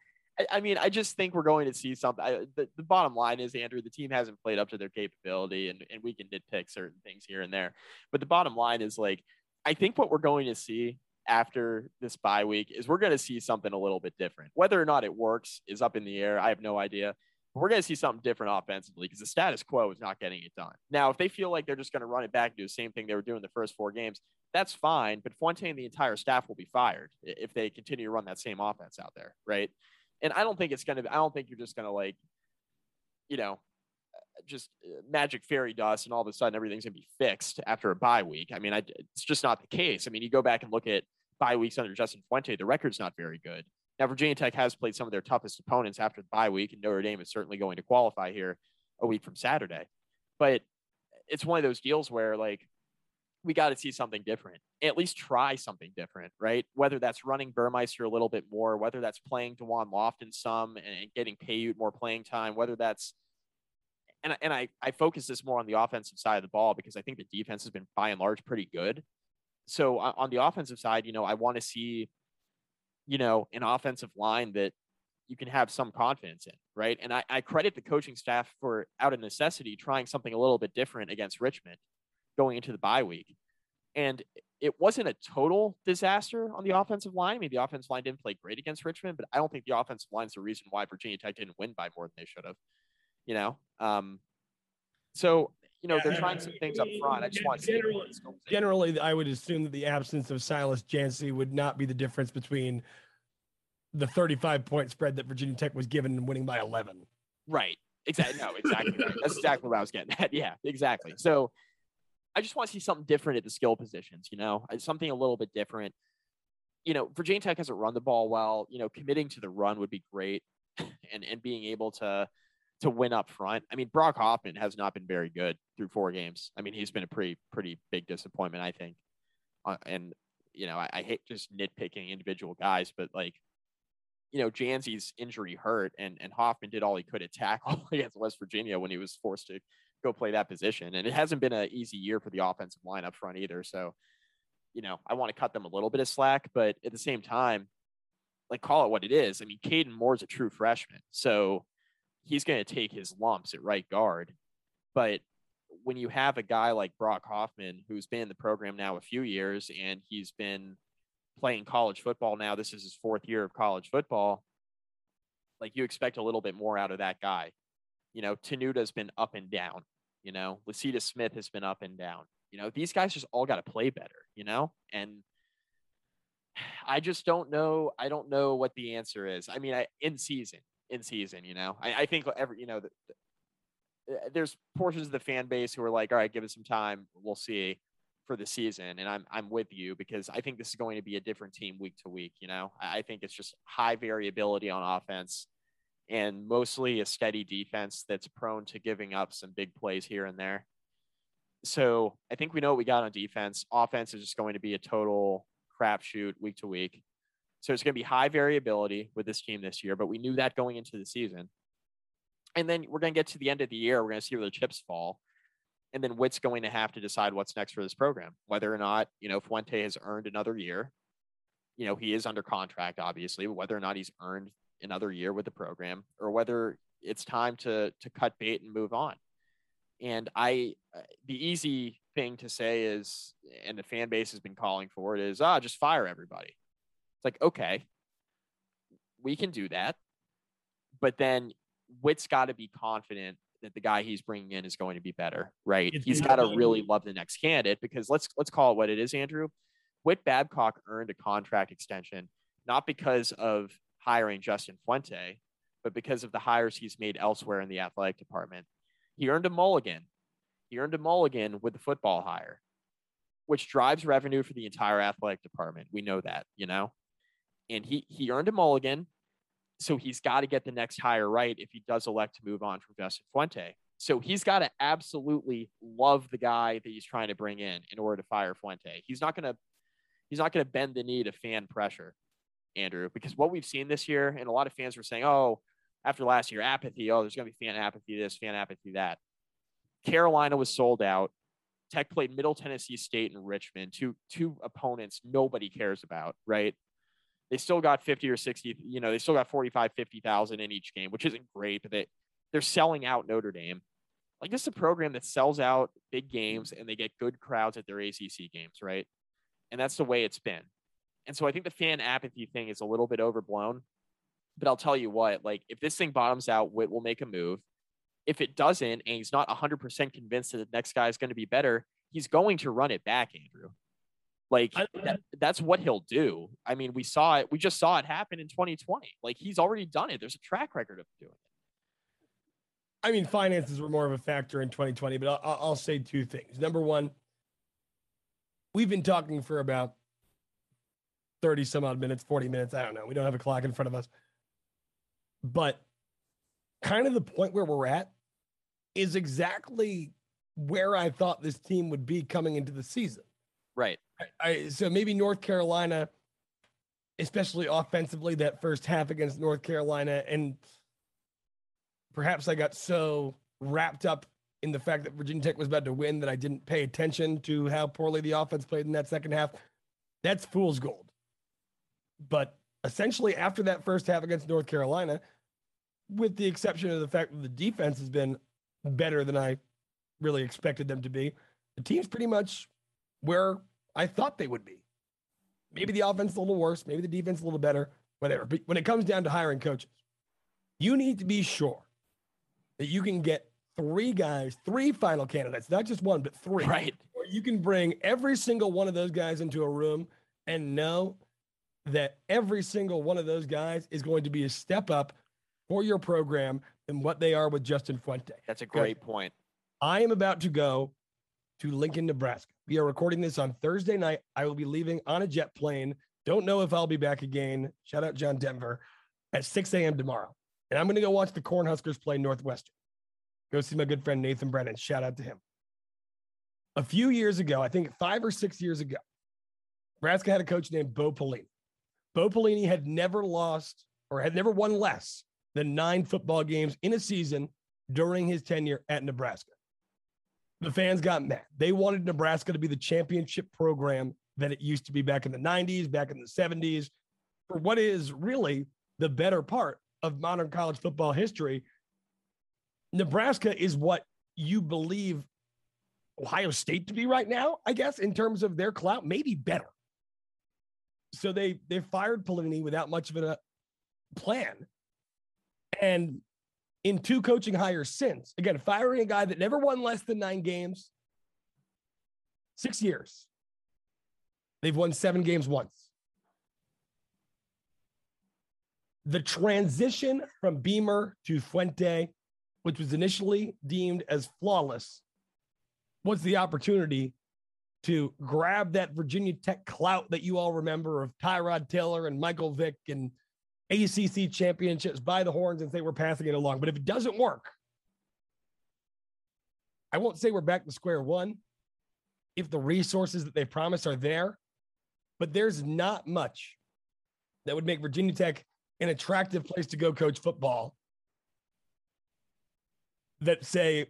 [0.51, 2.23] I mean, I just think we're going to see something.
[2.23, 5.69] I, the, the bottom line is, Andrew, the team hasn't played up to their capability,
[5.69, 7.73] and, and we can nitpick certain things here and there.
[8.11, 9.23] But the bottom line is, like,
[9.65, 10.97] I think what we're going to see
[11.27, 14.51] after this bye week is we're going to see something a little bit different.
[14.55, 16.39] Whether or not it works is up in the air.
[16.39, 17.15] I have no idea.
[17.53, 20.43] But we're going to see something different offensively because the status quo is not getting
[20.43, 20.73] it done.
[20.89, 22.69] Now, if they feel like they're just going to run it back and do the
[22.69, 24.21] same thing they were doing the first four games,
[24.53, 25.19] that's fine.
[25.23, 28.39] But Fuente and the entire staff will be fired if they continue to run that
[28.39, 29.69] same offense out there, right?
[30.21, 31.03] And I don't think it's gonna.
[31.09, 32.15] I don't think you're just gonna like,
[33.29, 33.59] you know,
[34.47, 37.91] just uh, magic fairy dust and all of a sudden everything's gonna be fixed after
[37.91, 38.49] a bye week.
[38.53, 40.07] I mean, I, it's just not the case.
[40.07, 41.03] I mean, you go back and look at
[41.39, 43.65] bye weeks under Justin Fuente, the record's not very good.
[43.99, 46.81] Now, Virginia Tech has played some of their toughest opponents after the bye week, and
[46.81, 48.57] Notre Dame is certainly going to qualify here
[49.01, 49.85] a week from Saturday.
[50.37, 50.61] But
[51.27, 52.61] it's one of those deals where, like,
[53.43, 54.61] we got to see something different.
[54.83, 56.65] At least try something different, right?
[56.73, 60.85] Whether that's running Burmester a little bit more, whether that's playing Da'Wain Lofton some and,
[60.85, 63.13] and getting Payoute more playing time, whether that's
[64.23, 66.97] and and I I focus this more on the offensive side of the ball because
[66.97, 69.03] I think the defense has been by and large pretty good.
[69.67, 72.09] So uh, on the offensive side, you know, I want to see,
[73.07, 74.73] you know, an offensive line that
[75.27, 76.97] you can have some confidence in, right?
[77.01, 80.57] And I, I credit the coaching staff for out of necessity trying something a little
[80.57, 81.77] bit different against Richmond
[82.39, 83.35] going into the bye week.
[83.95, 84.23] And
[84.61, 87.35] it wasn't a total disaster on the offensive line.
[87.35, 89.77] I mean, the offensive line didn't play great against Richmond, but I don't think the
[89.77, 92.45] offensive line is the reason why Virginia Tech didn't win by more than they should
[92.45, 92.55] have.
[93.25, 94.19] You know, um,
[95.13, 97.23] so you know they're trying some things up front.
[97.23, 98.07] I just want to generally,
[98.47, 102.31] generally, I would assume that the absence of Silas Dzansi would not be the difference
[102.31, 102.81] between
[103.93, 107.01] the 35 point spread that Virginia Tech was given and winning by 11.
[107.47, 107.77] Right.
[108.05, 108.39] Exactly.
[108.39, 108.93] No, exactly.
[108.97, 109.15] Right.
[109.21, 110.33] That's exactly what I was getting at.
[110.33, 111.13] Yeah, exactly.
[111.17, 111.51] So
[112.35, 115.15] I just want to see something different at the skill positions, you know, something a
[115.15, 115.93] little bit different.
[116.85, 118.67] You know, Virginia Tech hasn't run the ball well.
[118.69, 120.43] You know, committing to the run would be great
[120.79, 122.27] and, and being able to
[122.81, 123.63] to win up front.
[123.71, 126.51] I mean, Brock Hoffman has not been very good through four games.
[126.57, 128.95] I mean, he's been a pretty pretty big disappointment, I think.
[129.65, 130.13] Uh, and
[130.53, 133.35] you know, I, I, hate just nitpicking individual guys, but like,
[134.31, 138.17] you know, Dzansi's injury hurt, and and Hoffman did all he could at tackle against
[138.17, 139.59] West Virginia when he was forced to
[140.03, 140.95] go play that position.
[140.95, 143.63] And it hasn't been an easy year for the offensive line up front either.
[143.63, 143.93] So,
[144.73, 146.97] you know, I want to cut them a little bit of slack, but at the
[146.97, 147.67] same time,
[148.49, 149.41] like call it what it is.
[149.41, 151.65] I mean, Kaden Moore's a true freshman, so
[152.23, 154.33] he's going to take his lumps at right guard.
[154.95, 155.21] But
[155.83, 159.01] when you have a guy like Brock Hoffman, who's been in the program now a
[159.01, 160.77] few years and he's been
[161.39, 164.43] playing college football now, this is his fourth year of college football.
[165.61, 167.51] Like you expect a little bit more out of that guy.
[168.13, 169.83] You know, Tenuta's been up and down.
[170.23, 172.23] You know, Lecitus Smith has been up and down.
[172.51, 174.71] You know, these guys just all got to play better, you know?
[174.91, 175.17] And
[176.87, 177.91] I just don't know.
[177.97, 179.47] I don't know what the answer is.
[179.49, 181.43] I mean, I, in season, in season.
[181.43, 182.89] You know, I, I think every you know the,
[184.07, 186.51] the, uh, there's portions of the fan base who are like, all right, give it
[186.51, 187.79] some time, we'll see
[188.25, 188.99] for the season.
[188.99, 191.53] And I'm I'm with you because I think this is going to be a different
[191.53, 192.33] team week to week.
[192.39, 195.47] You know, I, I think it's just high variability on offense
[196.09, 200.37] and mostly a steady defense that's prone to giving up some big plays here and
[200.37, 200.65] there.
[201.63, 203.65] So I think we know what we got on defense.
[203.71, 205.45] Offense is just going to be a total
[205.79, 207.01] crapshoot week to week.
[207.61, 210.35] So it's going to be high variability with this team this year, but we knew
[210.37, 211.49] that going into the season.
[212.55, 214.01] And then we're going to get to the end of the year.
[214.01, 215.19] We're going to see where the chips fall.
[215.93, 218.77] And then Whit's going to have to decide what's next for this program, whether or
[218.77, 220.91] not, you know, Fuente has earned another year.
[221.77, 225.33] You know, he is under contract, obviously, but whether or not he's earned another year
[225.33, 229.15] with the program or whether it's time to to cut bait and move on.
[230.01, 233.33] And I, uh, the easy thing to say is,
[233.65, 236.47] and the fan base has been calling for it is, ah, just fire everybody.
[236.47, 237.85] It's like, okay,
[239.21, 239.97] we can do that.
[241.01, 241.51] But then
[242.01, 245.11] Whit's got to be confident that the guy he's bringing in is going to be
[245.11, 245.93] better, right?
[245.93, 248.89] It's he's got to really love the next candidate because let's let's call it what
[248.89, 249.49] it is, Andrew.
[250.03, 252.29] Whit Babcock earned a contract extension
[252.69, 255.39] not because of hiring Justin Fuente,
[255.83, 258.65] but because of the hires he's made elsewhere in the athletic department.
[259.15, 260.03] He earned a mulligan.
[260.69, 262.61] He earned a mulligan with the football hire,
[263.47, 265.87] which drives revenue for the entire athletic department.
[265.91, 266.91] We know that, you know
[267.69, 269.07] and he he earned a mulligan,
[269.79, 272.63] so he's got to get the next hire right if he does elect to move
[272.63, 273.75] on from Justin Fuente.
[273.97, 277.99] So he's got to absolutely love the guy that he's trying to bring in in
[277.99, 279.03] order to fire Fuente.
[279.05, 279.55] He's not gonna
[280.29, 282.13] he's not gonna bend the knee to fan pressure,
[282.75, 285.59] Andrew, because what we've seen this year, and a lot of fans were saying, oh,
[286.05, 287.11] after last year, apathy.
[287.11, 288.17] Oh, there's gonna be fan apathy.
[288.17, 289.17] This fan apathy that.
[290.05, 291.31] Carolina was sold out.
[291.91, 296.75] Tech played Middle Tennessee State and Richmond, two two opponents nobody cares about, right?
[297.49, 300.93] they still got 50 or 60, you know, they still got 45, 50,000 in each
[300.93, 302.07] game, which isn't great, but they,
[302.51, 303.81] they're selling out Notre Dame.
[304.41, 307.75] Like this is a program that sells out big games and they get good crowds
[307.75, 309.05] at their ACC games, right?
[309.71, 310.61] And that's the way it's been.
[311.29, 313.83] And so I think the fan apathy thing is a little bit overblown.
[314.57, 317.25] But I'll tell you what, like if this thing bottoms out, Whit will make a
[317.27, 317.59] move.
[318.25, 321.35] If it doesn't, and he's not 100% convinced that the next guy is going to
[321.35, 323.69] be better, he's going to run it back, Andrew.
[324.49, 324.73] Like
[325.03, 326.49] that, that's what he'll do.
[326.65, 327.51] I mean, we saw it.
[327.51, 329.07] We just saw it happen in 2020.
[329.21, 330.19] Like he's already done it.
[330.19, 333.07] There's a track record of doing it.
[333.07, 336.25] I mean, finances were more of a factor in 2020, but I'll, I'll say two
[336.25, 336.59] things.
[336.59, 337.11] Number one,
[338.73, 339.93] we've been talking for about
[341.41, 342.73] 30 some odd minutes, 40 minutes.
[342.73, 343.05] I don't know.
[343.07, 344.07] We don't have a clock in front of us.
[345.43, 345.81] But
[346.81, 348.11] kind of the point where we're at
[348.95, 350.11] is exactly
[350.55, 353.23] where I thought this team would be coming into the season.
[353.75, 353.99] Right.
[354.19, 356.09] I, I, so maybe North Carolina,
[357.17, 360.57] especially offensively, that first half against North Carolina, and
[362.13, 364.25] perhaps I got so wrapped up
[364.61, 367.39] in the fact that Virginia Tech was about to win that I didn't pay attention
[367.41, 369.51] to how poorly the offense played in that second half.
[370.23, 371.08] That's fool's gold.
[372.27, 375.21] But essentially, after that first half against North Carolina,
[376.13, 378.37] with the exception of the fact that the defense has been
[378.83, 379.57] better than I
[380.21, 381.33] really expected them to be,
[381.77, 382.67] the team's pretty much
[383.21, 383.57] where
[383.95, 384.81] I thought they would be.
[385.73, 387.89] Maybe the offense a little worse, maybe the defense a little better,
[388.19, 388.45] whatever.
[388.45, 389.89] But when it comes down to hiring coaches,
[390.79, 391.83] you need to be sure
[392.79, 396.65] that you can get three guys, three final candidates, not just one, but three.
[396.65, 396.95] Right.
[397.13, 400.07] Or you can bring every single one of those guys into a room
[400.47, 401.15] and know
[401.85, 405.13] that every single one of those guys is going to be a step up
[405.69, 408.33] for your program than what they are with Justin Fuente.
[408.47, 409.33] That's a great point.
[409.81, 410.91] I am about to go
[411.59, 412.51] to Lincoln, Nebraska.
[412.67, 414.19] We are recording this on Thursday night.
[414.35, 415.95] I will be leaving on a jet plane.
[416.25, 417.71] Don't know if I'll be back again.
[417.83, 418.79] Shout out John Denver
[419.33, 419.97] at 6 a.m.
[419.97, 420.33] tomorrow.
[420.69, 422.73] And I'm going to go watch the Cornhuskers play Northwestern.
[423.51, 424.75] Go see my good friend Nathan Brennan.
[424.75, 425.39] Shout out to him.
[426.75, 428.97] A few years ago, I think five or six years ago,
[430.01, 431.47] Nebraska had a coach named Bo Pelini.
[432.15, 435.23] Bo Pelini had never lost or had never won less
[435.55, 437.49] than nine football games in a season
[437.91, 439.51] during his tenure at Nebraska.
[440.61, 441.43] The fans got mad.
[441.57, 445.31] They wanted Nebraska to be the championship program that it used to be back in
[445.31, 446.89] the 90s, back in the 70s,
[447.47, 448.67] for what is really
[448.99, 451.63] the better part of modern college football history.
[452.93, 454.05] Nebraska is what
[454.35, 455.23] you believe
[456.19, 459.67] Ohio State to be right now, I guess, in terms of their clout, maybe better.
[461.13, 463.37] So they they fired Pelini without much of a
[464.15, 464.55] plan.
[465.81, 466.21] And
[466.83, 470.41] in two coaching hires since, again, firing a guy that never won less than nine
[470.41, 470.91] games,
[472.55, 473.27] six years.
[474.61, 475.89] They've won seven games once.
[479.05, 482.09] The transition from Beamer to Fuente,
[482.63, 485.01] which was initially deemed as flawless,
[486.03, 487.13] was the opportunity
[487.83, 492.51] to grab that Virginia Tech clout that you all remember of Tyrod Taylor and Michael
[492.51, 493.11] Vick and
[493.69, 496.59] ACC championships by the horns and say we're passing it along.
[496.59, 497.45] But if it doesn't work,
[499.91, 501.37] I won't say we're back to square one
[502.35, 504.37] if the resources that they promised are there,
[505.19, 506.57] but there's not much
[507.45, 508.45] that would make Virginia Tech
[508.79, 510.75] an attractive place to go coach football
[513.21, 513.87] that say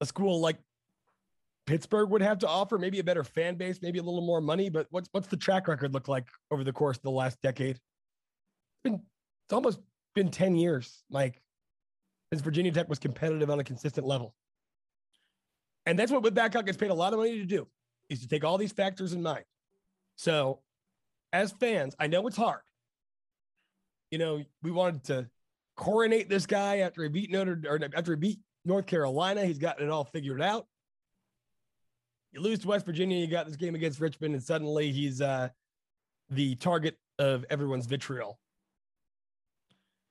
[0.00, 0.58] a school like
[1.66, 4.68] Pittsburgh would have to offer maybe a better fan base, maybe a little more money.
[4.68, 7.76] But what's what's the track record look like over the course of the last decade?
[7.76, 9.80] It's been it's almost
[10.14, 11.40] been 10 years, Mike,
[12.32, 14.34] since Virginia Tech was competitive on a consistent level.
[15.86, 17.66] And that's what Babcock gets paid a lot of money to do,
[18.08, 19.44] is to take all these factors in mind.
[20.16, 20.60] So
[21.32, 22.60] as fans, I know it's hard.
[24.10, 25.28] You know, we wanted to
[25.76, 29.44] coronate this guy after he beat Notre or after he beat North Carolina.
[29.44, 30.66] He's gotten it all figured out.
[32.32, 35.48] You lose to West Virginia, you got this game against Richmond, and suddenly he's uh,
[36.30, 38.38] the target of everyone's vitriol.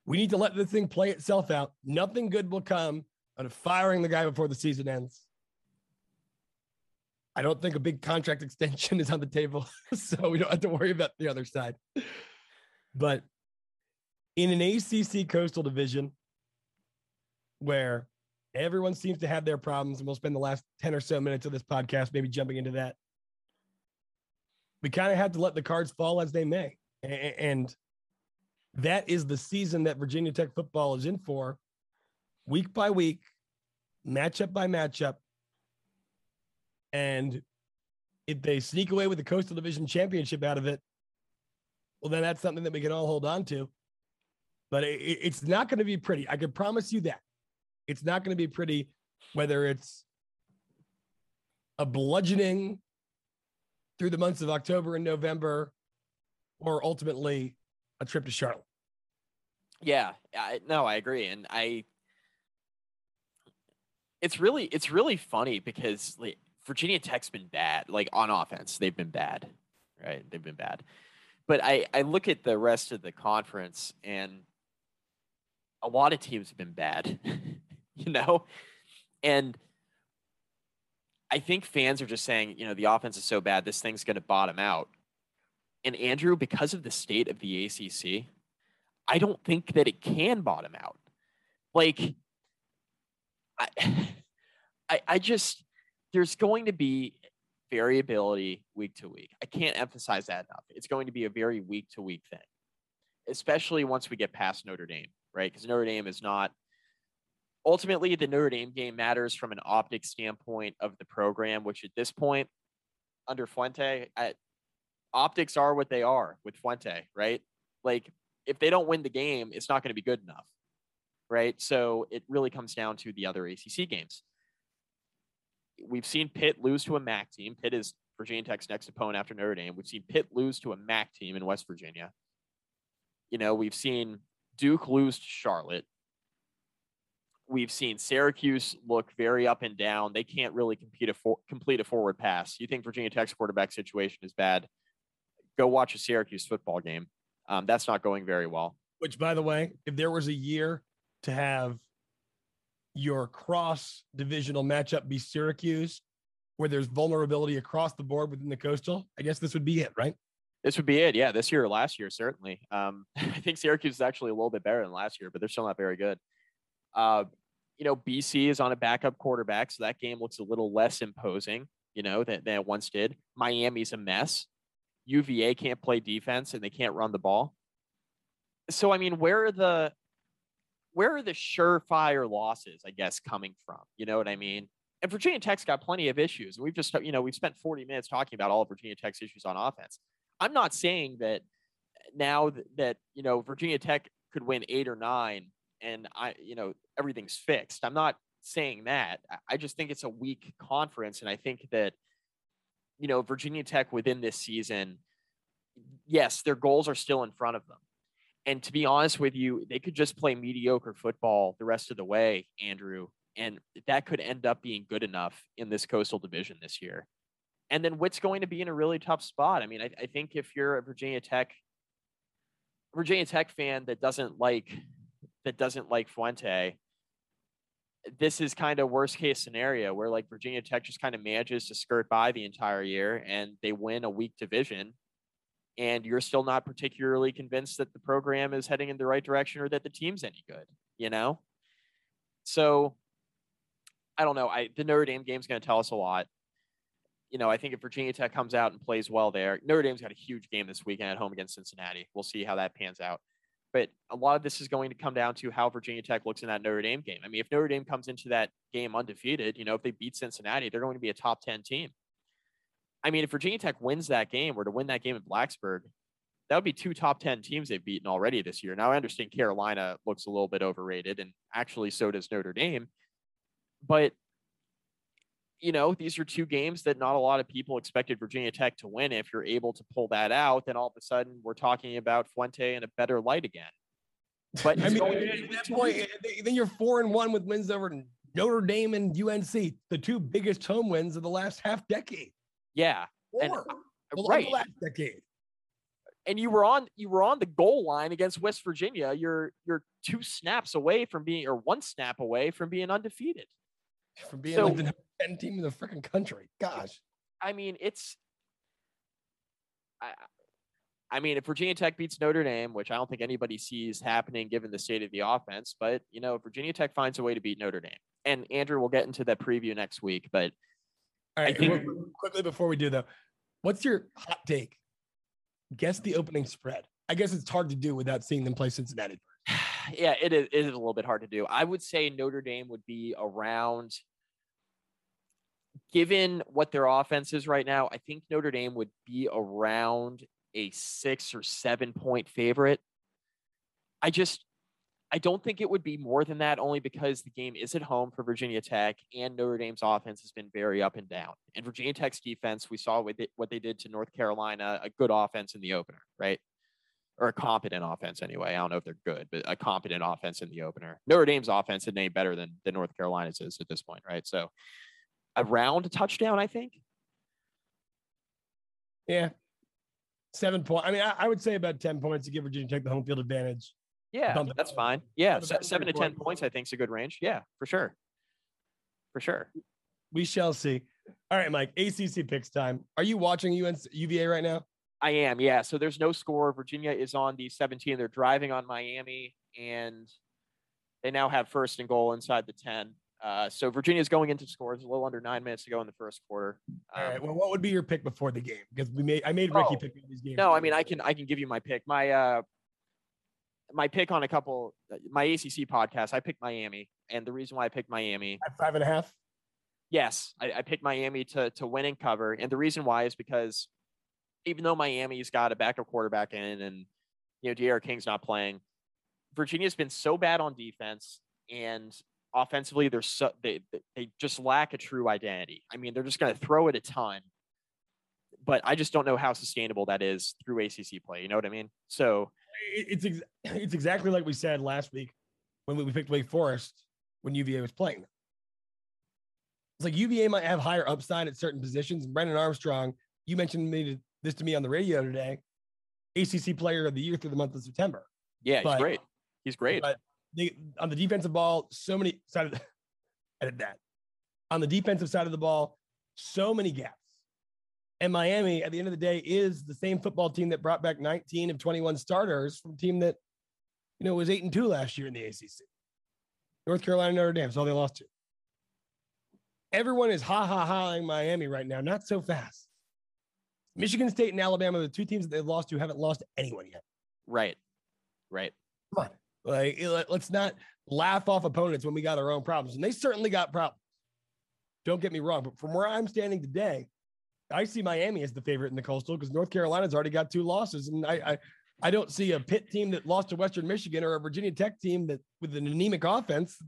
[0.06, 1.72] We need to let this thing play itself out.
[1.84, 3.04] Nothing good will come
[3.38, 5.22] out of firing the guy before the season ends.
[7.34, 10.60] I don't think a big contract extension is on the table, so we don't have
[10.60, 11.74] to worry about the other side.
[12.94, 13.22] But
[14.36, 16.12] in an ACC coastal division
[17.58, 18.06] where
[18.54, 21.46] everyone seems to have their problems, and we'll spend the last 10 or so minutes
[21.46, 22.96] of this podcast maybe jumping into that.
[24.82, 26.76] We kind of have to let the cards fall as they may.
[27.02, 27.74] And
[28.74, 31.58] that is the season that Virginia Tech football is in for,
[32.46, 33.20] week by week,
[34.06, 35.14] matchup by matchup.
[36.92, 37.42] And
[38.26, 40.80] if they sneak away with the Coastal Division championship out of it,
[42.00, 43.68] well, then that's something that we can all hold on to.
[44.70, 46.28] But it, it's not going to be pretty.
[46.28, 47.20] I can promise you that.
[47.86, 48.88] It's not going to be pretty,
[49.34, 50.04] whether it's
[51.78, 52.78] a bludgeoning
[53.98, 55.72] through the months of October and November,
[56.60, 57.54] or ultimately
[58.00, 58.64] a trip to Charlotte.
[59.80, 61.84] Yeah, I, no, I agree, and I.
[64.20, 68.96] It's really it's really funny because like, Virginia Tech's been bad, like on offense, they've
[68.96, 69.48] been bad,
[70.02, 70.24] right?
[70.30, 70.84] They've been bad,
[71.48, 74.42] but I I look at the rest of the conference and
[75.82, 77.18] a lot of teams have been bad,
[78.06, 78.44] you know,
[79.22, 79.56] and
[81.30, 84.04] I think fans are just saying, you know, the offense is so bad, this thing's
[84.04, 84.88] going to bottom out.
[85.84, 88.26] And Andrew, because of the state of the ACC,
[89.08, 90.98] I don't think that it can bottom out.
[91.74, 92.14] Like,
[93.58, 93.68] I,
[94.88, 95.64] I, I just,
[96.12, 97.14] there's going to be
[97.70, 99.30] variability week to week.
[99.42, 100.64] I can't emphasize that enough.
[100.68, 102.40] It's going to be a very week to week thing,
[103.28, 105.50] especially once we get past Notre Dame, right?
[105.50, 106.52] Because Notre Dame is not
[107.64, 111.90] ultimately the Notre Dame game matters from an optic standpoint of the program, which at
[111.96, 112.48] this point
[113.28, 114.34] under Fuente, I,
[115.14, 117.40] optics are what they are with Fuente, right?
[117.84, 118.12] Like
[118.46, 120.46] if they don't win the game, it's not going to be good enough,
[121.30, 121.54] right?
[121.60, 124.22] So it really comes down to the other ACC games.
[125.86, 127.56] We've seen Pitt lose to a MAC team.
[127.60, 129.74] Pitt is Virginia Tech's next opponent after Notre Dame.
[129.76, 132.10] We've seen Pitt lose to a MAC team in West Virginia.
[133.30, 134.18] You know, we've seen
[134.56, 135.84] Duke lose to Charlotte.
[137.52, 140.14] We've seen Syracuse look very up and down.
[140.14, 142.56] They can't really compete a for, complete a forward pass.
[142.58, 144.66] You think Virginia Tech's quarterback situation is bad?
[145.58, 147.08] Go watch a Syracuse football game.
[147.50, 148.76] Um, that's not going very well.
[149.00, 150.82] Which, by the way, if there was a year
[151.24, 151.76] to have
[152.94, 156.00] your cross divisional matchup be Syracuse,
[156.56, 159.92] where there's vulnerability across the board within the coastal, I guess this would be it,
[159.94, 160.14] right?
[160.64, 161.14] This would be it.
[161.14, 162.60] Yeah, this year or last year, certainly.
[162.70, 165.50] Um, I think Syracuse is actually a little bit better than last year, but they're
[165.50, 166.18] still not very good.
[166.94, 167.24] Uh,
[167.78, 171.02] you know, BC is on a backup quarterback, so that game looks a little less
[171.02, 173.16] imposing, you know, than, than it once did.
[173.36, 174.46] Miami's a mess.
[175.06, 177.54] UVA can't play defense and they can't run the ball.
[178.70, 179.92] So I mean, where are the
[180.92, 183.80] where are the surefire losses, I guess, coming from?
[183.96, 184.68] You know what I mean?
[185.00, 186.58] And Virginia Tech's got plenty of issues.
[186.58, 189.44] We've just, you know, we've spent 40 minutes talking about all of Virginia Tech's issues
[189.44, 189.98] on offense.
[190.38, 191.42] I'm not saying that
[192.14, 195.46] now that, that you know Virginia Tech could win eight or nine
[195.82, 197.84] and I, you know, everything's fixed.
[197.84, 199.20] I'm not saying that.
[199.48, 201.94] I just think it's a weak conference, and I think that
[202.98, 204.98] you know, Virginia Tech within this season,
[206.06, 207.78] yes, their goals are still in front of them.
[208.46, 211.96] And to be honest with you, they could just play mediocre football the rest of
[211.96, 213.58] the way, Andrew, and
[213.88, 217.06] that could end up being good enough in this coastal division this year.
[217.70, 219.62] And then Whit's going to be in a really tough spot.
[219.62, 221.52] I mean, I, I think if you're a Virginia Tech
[222.94, 224.70] Virginia Tech fan that doesn't like
[225.44, 226.76] that doesn't like Fuente,
[228.18, 231.68] this is kind of worst case scenario where like Virginia Tech just kind of manages
[231.68, 234.94] to skirt by the entire year and they win a weak division
[235.78, 239.62] and you're still not particularly convinced that the program is heading in the right direction
[239.62, 240.66] or that the team's any good,
[240.98, 241.40] you know?
[242.44, 242.94] So
[244.18, 244.48] I don't know.
[244.48, 246.26] I the Notre Dame game's going to tell us a lot.
[247.30, 250.02] You know, I think if Virginia Tech comes out and plays well there, Notre Dame's
[250.02, 252.08] got a huge game this weekend at home against Cincinnati.
[252.14, 253.20] We'll see how that pans out.
[253.72, 256.42] But a lot of this is going to come down to how Virginia Tech looks
[256.42, 257.20] in that Notre Dame game.
[257.24, 260.14] I mean, if Notre Dame comes into that game undefeated, you know, if they beat
[260.14, 261.90] Cincinnati, they're going to be a top 10 team.
[263.02, 265.80] I mean, if Virginia Tech wins that game or to win that game in Blacksburg,
[266.48, 268.74] that would be two top 10 teams they've beaten already this year.
[268.74, 272.88] Now, I understand Carolina looks a little bit overrated, and actually, so does Notre Dame.
[273.86, 274.12] But
[275.62, 278.76] you know, these are two games that not a lot of people expected Virginia Tech
[278.78, 279.12] to win.
[279.12, 282.26] If you're able to pull that out, then all of a sudden we're talking about
[282.34, 283.70] Fuente in a better light again.
[284.62, 286.08] But I mean, at that point,
[286.44, 288.02] then you're four and one with wins over
[288.34, 292.32] Notre Dame and UNC, the two biggest home wins of the last half decade.
[292.74, 293.42] Yeah, four.
[293.42, 293.52] And,
[294.14, 295.22] well, right, last decade.
[296.26, 299.12] And you were on you were on the goal line against West Virginia.
[299.12, 303.46] You're you're two snaps away from being, or one snap away from being undefeated.
[304.28, 306.48] From being so, like the 10 team in the freaking country.
[306.60, 307.00] Gosh.
[307.40, 308.16] I mean, it's.
[310.00, 310.12] I,
[311.10, 314.48] I mean, if Virginia Tech beats Notre Dame, which I don't think anybody sees happening
[314.48, 317.40] given the state of the offense, but you know, Virginia Tech finds a way to
[317.40, 317.92] beat Notre Dame.
[318.24, 320.30] And Andrew, we'll get into that preview next week.
[320.32, 320.52] But
[321.36, 321.84] all right, think,
[322.18, 323.04] quickly before we do though,
[323.60, 324.76] what's your hot take?
[325.76, 326.84] Guess the opening spread.
[327.08, 329.18] I guess it's hard to do without seeing them play Cincinnati.
[329.92, 331.46] Yeah, it is, it is a little bit hard to do.
[331.46, 333.94] I would say Notre Dame would be around
[335.92, 340.70] given what their offense is right now, I think Notre Dame would be around a
[340.70, 342.80] six or seven point favorite.
[344.00, 344.44] I just,
[345.12, 347.82] I don't think it would be more than that only because the game is at
[347.82, 351.34] home for Virginia Tech and Notre Dame's offense has been very up and down.
[351.54, 355.54] And Virginia Tech's defense, we saw what they did to North Carolina, a good offense
[355.54, 356.40] in the opener, right?
[357.18, 358.54] Or a competent offense anyway.
[358.54, 361.00] I don't know if they're good, but a competent offense in the opener.
[361.06, 364.26] Notre Dame's offense isn't any better than, than North Carolina's is at this point, right?
[364.26, 364.50] So
[365.36, 366.72] around a touchdown, I think.
[369.06, 369.30] Yeah.
[370.32, 370.88] Seven points.
[370.88, 373.04] I mean, I, I, would say about 10 points to give Virginia Tech the home
[373.04, 373.74] field advantage.
[374.12, 375.00] Yeah, that's fine.
[375.16, 377.18] Yeah, seven to 10 points, I think, is a good range.
[377.22, 377.94] Yeah, for sure.
[379.14, 379.50] For sure.
[380.12, 380.82] We shall see.
[381.30, 382.84] All right, Mike, ACC picks time.
[382.98, 384.64] Are you watching UNC, UVA right now?
[385.02, 385.62] I am, yeah.
[385.62, 386.52] So there's no score.
[386.52, 387.98] Virginia is on the 17.
[387.98, 390.08] They're driving on Miami, and
[391.02, 392.94] they now have first and goal inside the 10.
[393.22, 395.92] Uh, so Virginia's going into scores a little under nine minutes to go in the
[395.92, 396.58] first quarter.
[396.94, 397.16] All right.
[397.16, 398.56] Um, well, what would be your pick before the game?
[398.74, 400.36] Because we made I made Ricky oh, pick these games.
[400.36, 401.82] No, I mean I can I can give you my pick.
[401.86, 402.42] My uh
[403.72, 404.74] my pick on a couple
[405.08, 406.12] my ACC podcast.
[406.12, 409.12] I picked Miami, and the reason why I picked Miami at five and a half.
[409.88, 413.14] Yes, I, I picked Miami to to win and cover, and the reason why is
[413.14, 413.68] because
[414.44, 416.86] even though Miami's got a backup quarterback in, and
[417.42, 418.60] you know D'Eriq King's not playing,
[419.34, 421.20] Virginia's been so bad on defense,
[421.50, 421.94] and
[422.34, 423.60] offensively they're so they
[423.96, 425.62] they just lack a true identity.
[425.72, 427.20] I mean, they're just going to throw it a ton,
[428.44, 431.22] but I just don't know how sustainable that is through ACC play.
[431.22, 431.70] You know what I mean?
[431.88, 432.30] So
[432.74, 435.12] it's ex- it's exactly like we said last week
[435.66, 436.72] when we picked Wake Forest
[437.22, 438.04] when UVA was playing.
[439.78, 442.06] It's like UVA might have higher upside at certain positions.
[442.06, 442.94] Brennan Armstrong,
[443.26, 445.38] you mentioned me this to me on the radio today,
[446.16, 448.04] ACC Player of the Year through the month of September.
[448.42, 449.00] Yeah, he's great.
[449.44, 449.82] He's great.
[449.82, 449.98] But
[450.36, 452.60] they, on the defensive ball, so many side of the,
[453.40, 453.76] edit that.
[454.50, 455.76] On the defensive side of the ball,
[456.14, 456.96] so many gaps.
[458.00, 460.82] And Miami, at the end of the day, is the same football team that brought
[460.82, 463.14] back 19 of 21 starters from a team that,
[464.00, 465.62] you know, was eight and two last year in the ACC.
[466.66, 468.04] North Carolina, Notre Dame, so they lost to.
[469.72, 471.80] Everyone is ha ha haing Miami right now.
[471.80, 472.66] Not so fast.
[473.76, 476.82] Michigan State and Alabama, the two teams that they've lost to, haven't lost anyone yet.
[477.26, 477.56] Right.
[478.30, 478.52] Right.
[478.94, 479.10] Come on.
[479.44, 480.54] Like, eh, let's not
[480.88, 482.74] laugh off opponents when we got our own problems.
[482.74, 483.80] And they certainly got problems.
[484.84, 485.42] Don't get me wrong.
[485.42, 486.88] But from where I'm standing today,
[487.52, 490.42] I see Miami as the favorite in the coastal because North Carolina's already got two
[490.42, 490.88] losses.
[490.88, 491.38] And I, I,
[491.82, 494.80] I don't see a Pitt team that lost to Western Michigan or a Virginia Tech
[494.80, 496.58] team that with an anemic offense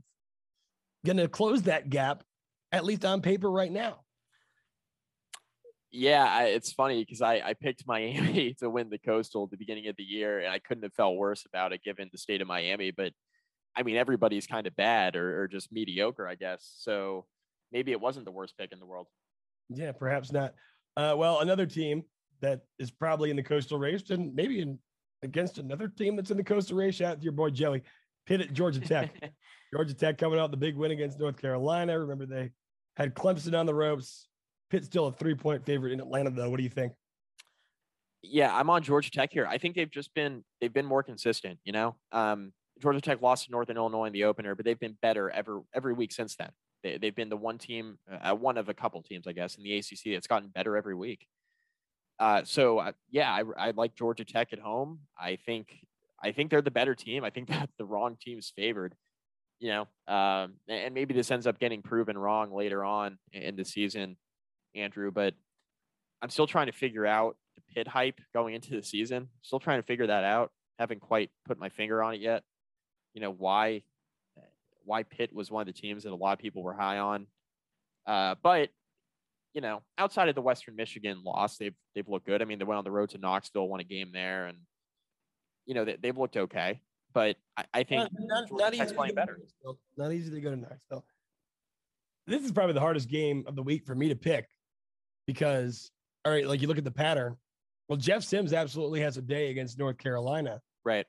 [1.05, 2.23] going to close that gap,
[2.71, 3.99] at least on paper right now.
[5.95, 9.57] Yeah, I, it's funny because I, I picked Miami to win the Coastal at the
[9.57, 12.41] beginning of the year, and I couldn't have felt worse about it given the state
[12.41, 12.91] of Miami.
[12.91, 13.13] But
[13.77, 16.75] I mean, everybody's kind of bad or, or just mediocre, I guess.
[16.79, 17.25] So
[17.71, 19.07] maybe it wasn't the worst pick in the world.
[19.69, 20.53] Yeah, perhaps not.
[20.97, 22.03] Uh, well, another team
[22.41, 24.77] that is probably in the Coastal race and maybe in,
[25.23, 26.95] against another team that's in the Coastal race.
[26.95, 27.83] Shout out to your boy Jelly,
[28.25, 29.11] Pitt at Georgia Tech.
[29.73, 31.97] Georgia Tech coming out the big win against North Carolina.
[31.97, 32.51] Remember they
[32.97, 34.27] had Clemson on the ropes.
[34.75, 36.49] Pitt's still a three point favorite in Atlanta, though.
[36.49, 36.91] What do you think?
[38.21, 39.47] Yeah, I'm on Georgia Tech here.
[39.47, 41.59] I think they've just been they've been more consistent.
[41.63, 42.51] You know, um,
[42.81, 45.93] Georgia Tech lost to Northern Illinois in the opener, but they've been better every every
[45.93, 46.49] week since then.
[46.83, 49.63] They, they've been the one team, uh, one of a couple teams, I guess, in
[49.63, 51.25] the ACC that's gotten better every week.
[52.19, 54.99] Uh, so uh, yeah, I, I like Georgia Tech at home.
[55.17, 55.73] I think
[56.21, 57.23] I think they're the better team.
[57.23, 58.93] I think that the wrong team's favored.
[59.61, 63.63] You know, um, and maybe this ends up getting proven wrong later on in the
[63.63, 64.17] season.
[64.75, 65.33] Andrew, but
[66.21, 69.29] I'm still trying to figure out the pit hype going into the season.
[69.41, 70.51] Still trying to figure that out.
[70.79, 72.43] Haven't quite put my finger on it yet.
[73.13, 73.83] You know why
[74.85, 77.27] why Pitt was one of the teams that a lot of people were high on.
[78.05, 78.69] Uh, but
[79.53, 82.41] you know, outside of the Western Michigan loss, they've they've looked good.
[82.41, 84.57] I mean, they went on the road to Knoxville, won a game there, and
[85.65, 86.81] you know they, have looked okay.
[87.13, 89.39] But I, I think not, not, not easy playing better.
[89.97, 91.05] Not easy to go to Knoxville.
[92.27, 94.49] This is probably the hardest game of the week for me to pick
[95.27, 95.91] because
[96.25, 97.37] all right, like you look at the pattern.
[97.87, 100.59] Well, Jeff Sims absolutely has a day against North Carolina.
[100.83, 101.05] Right.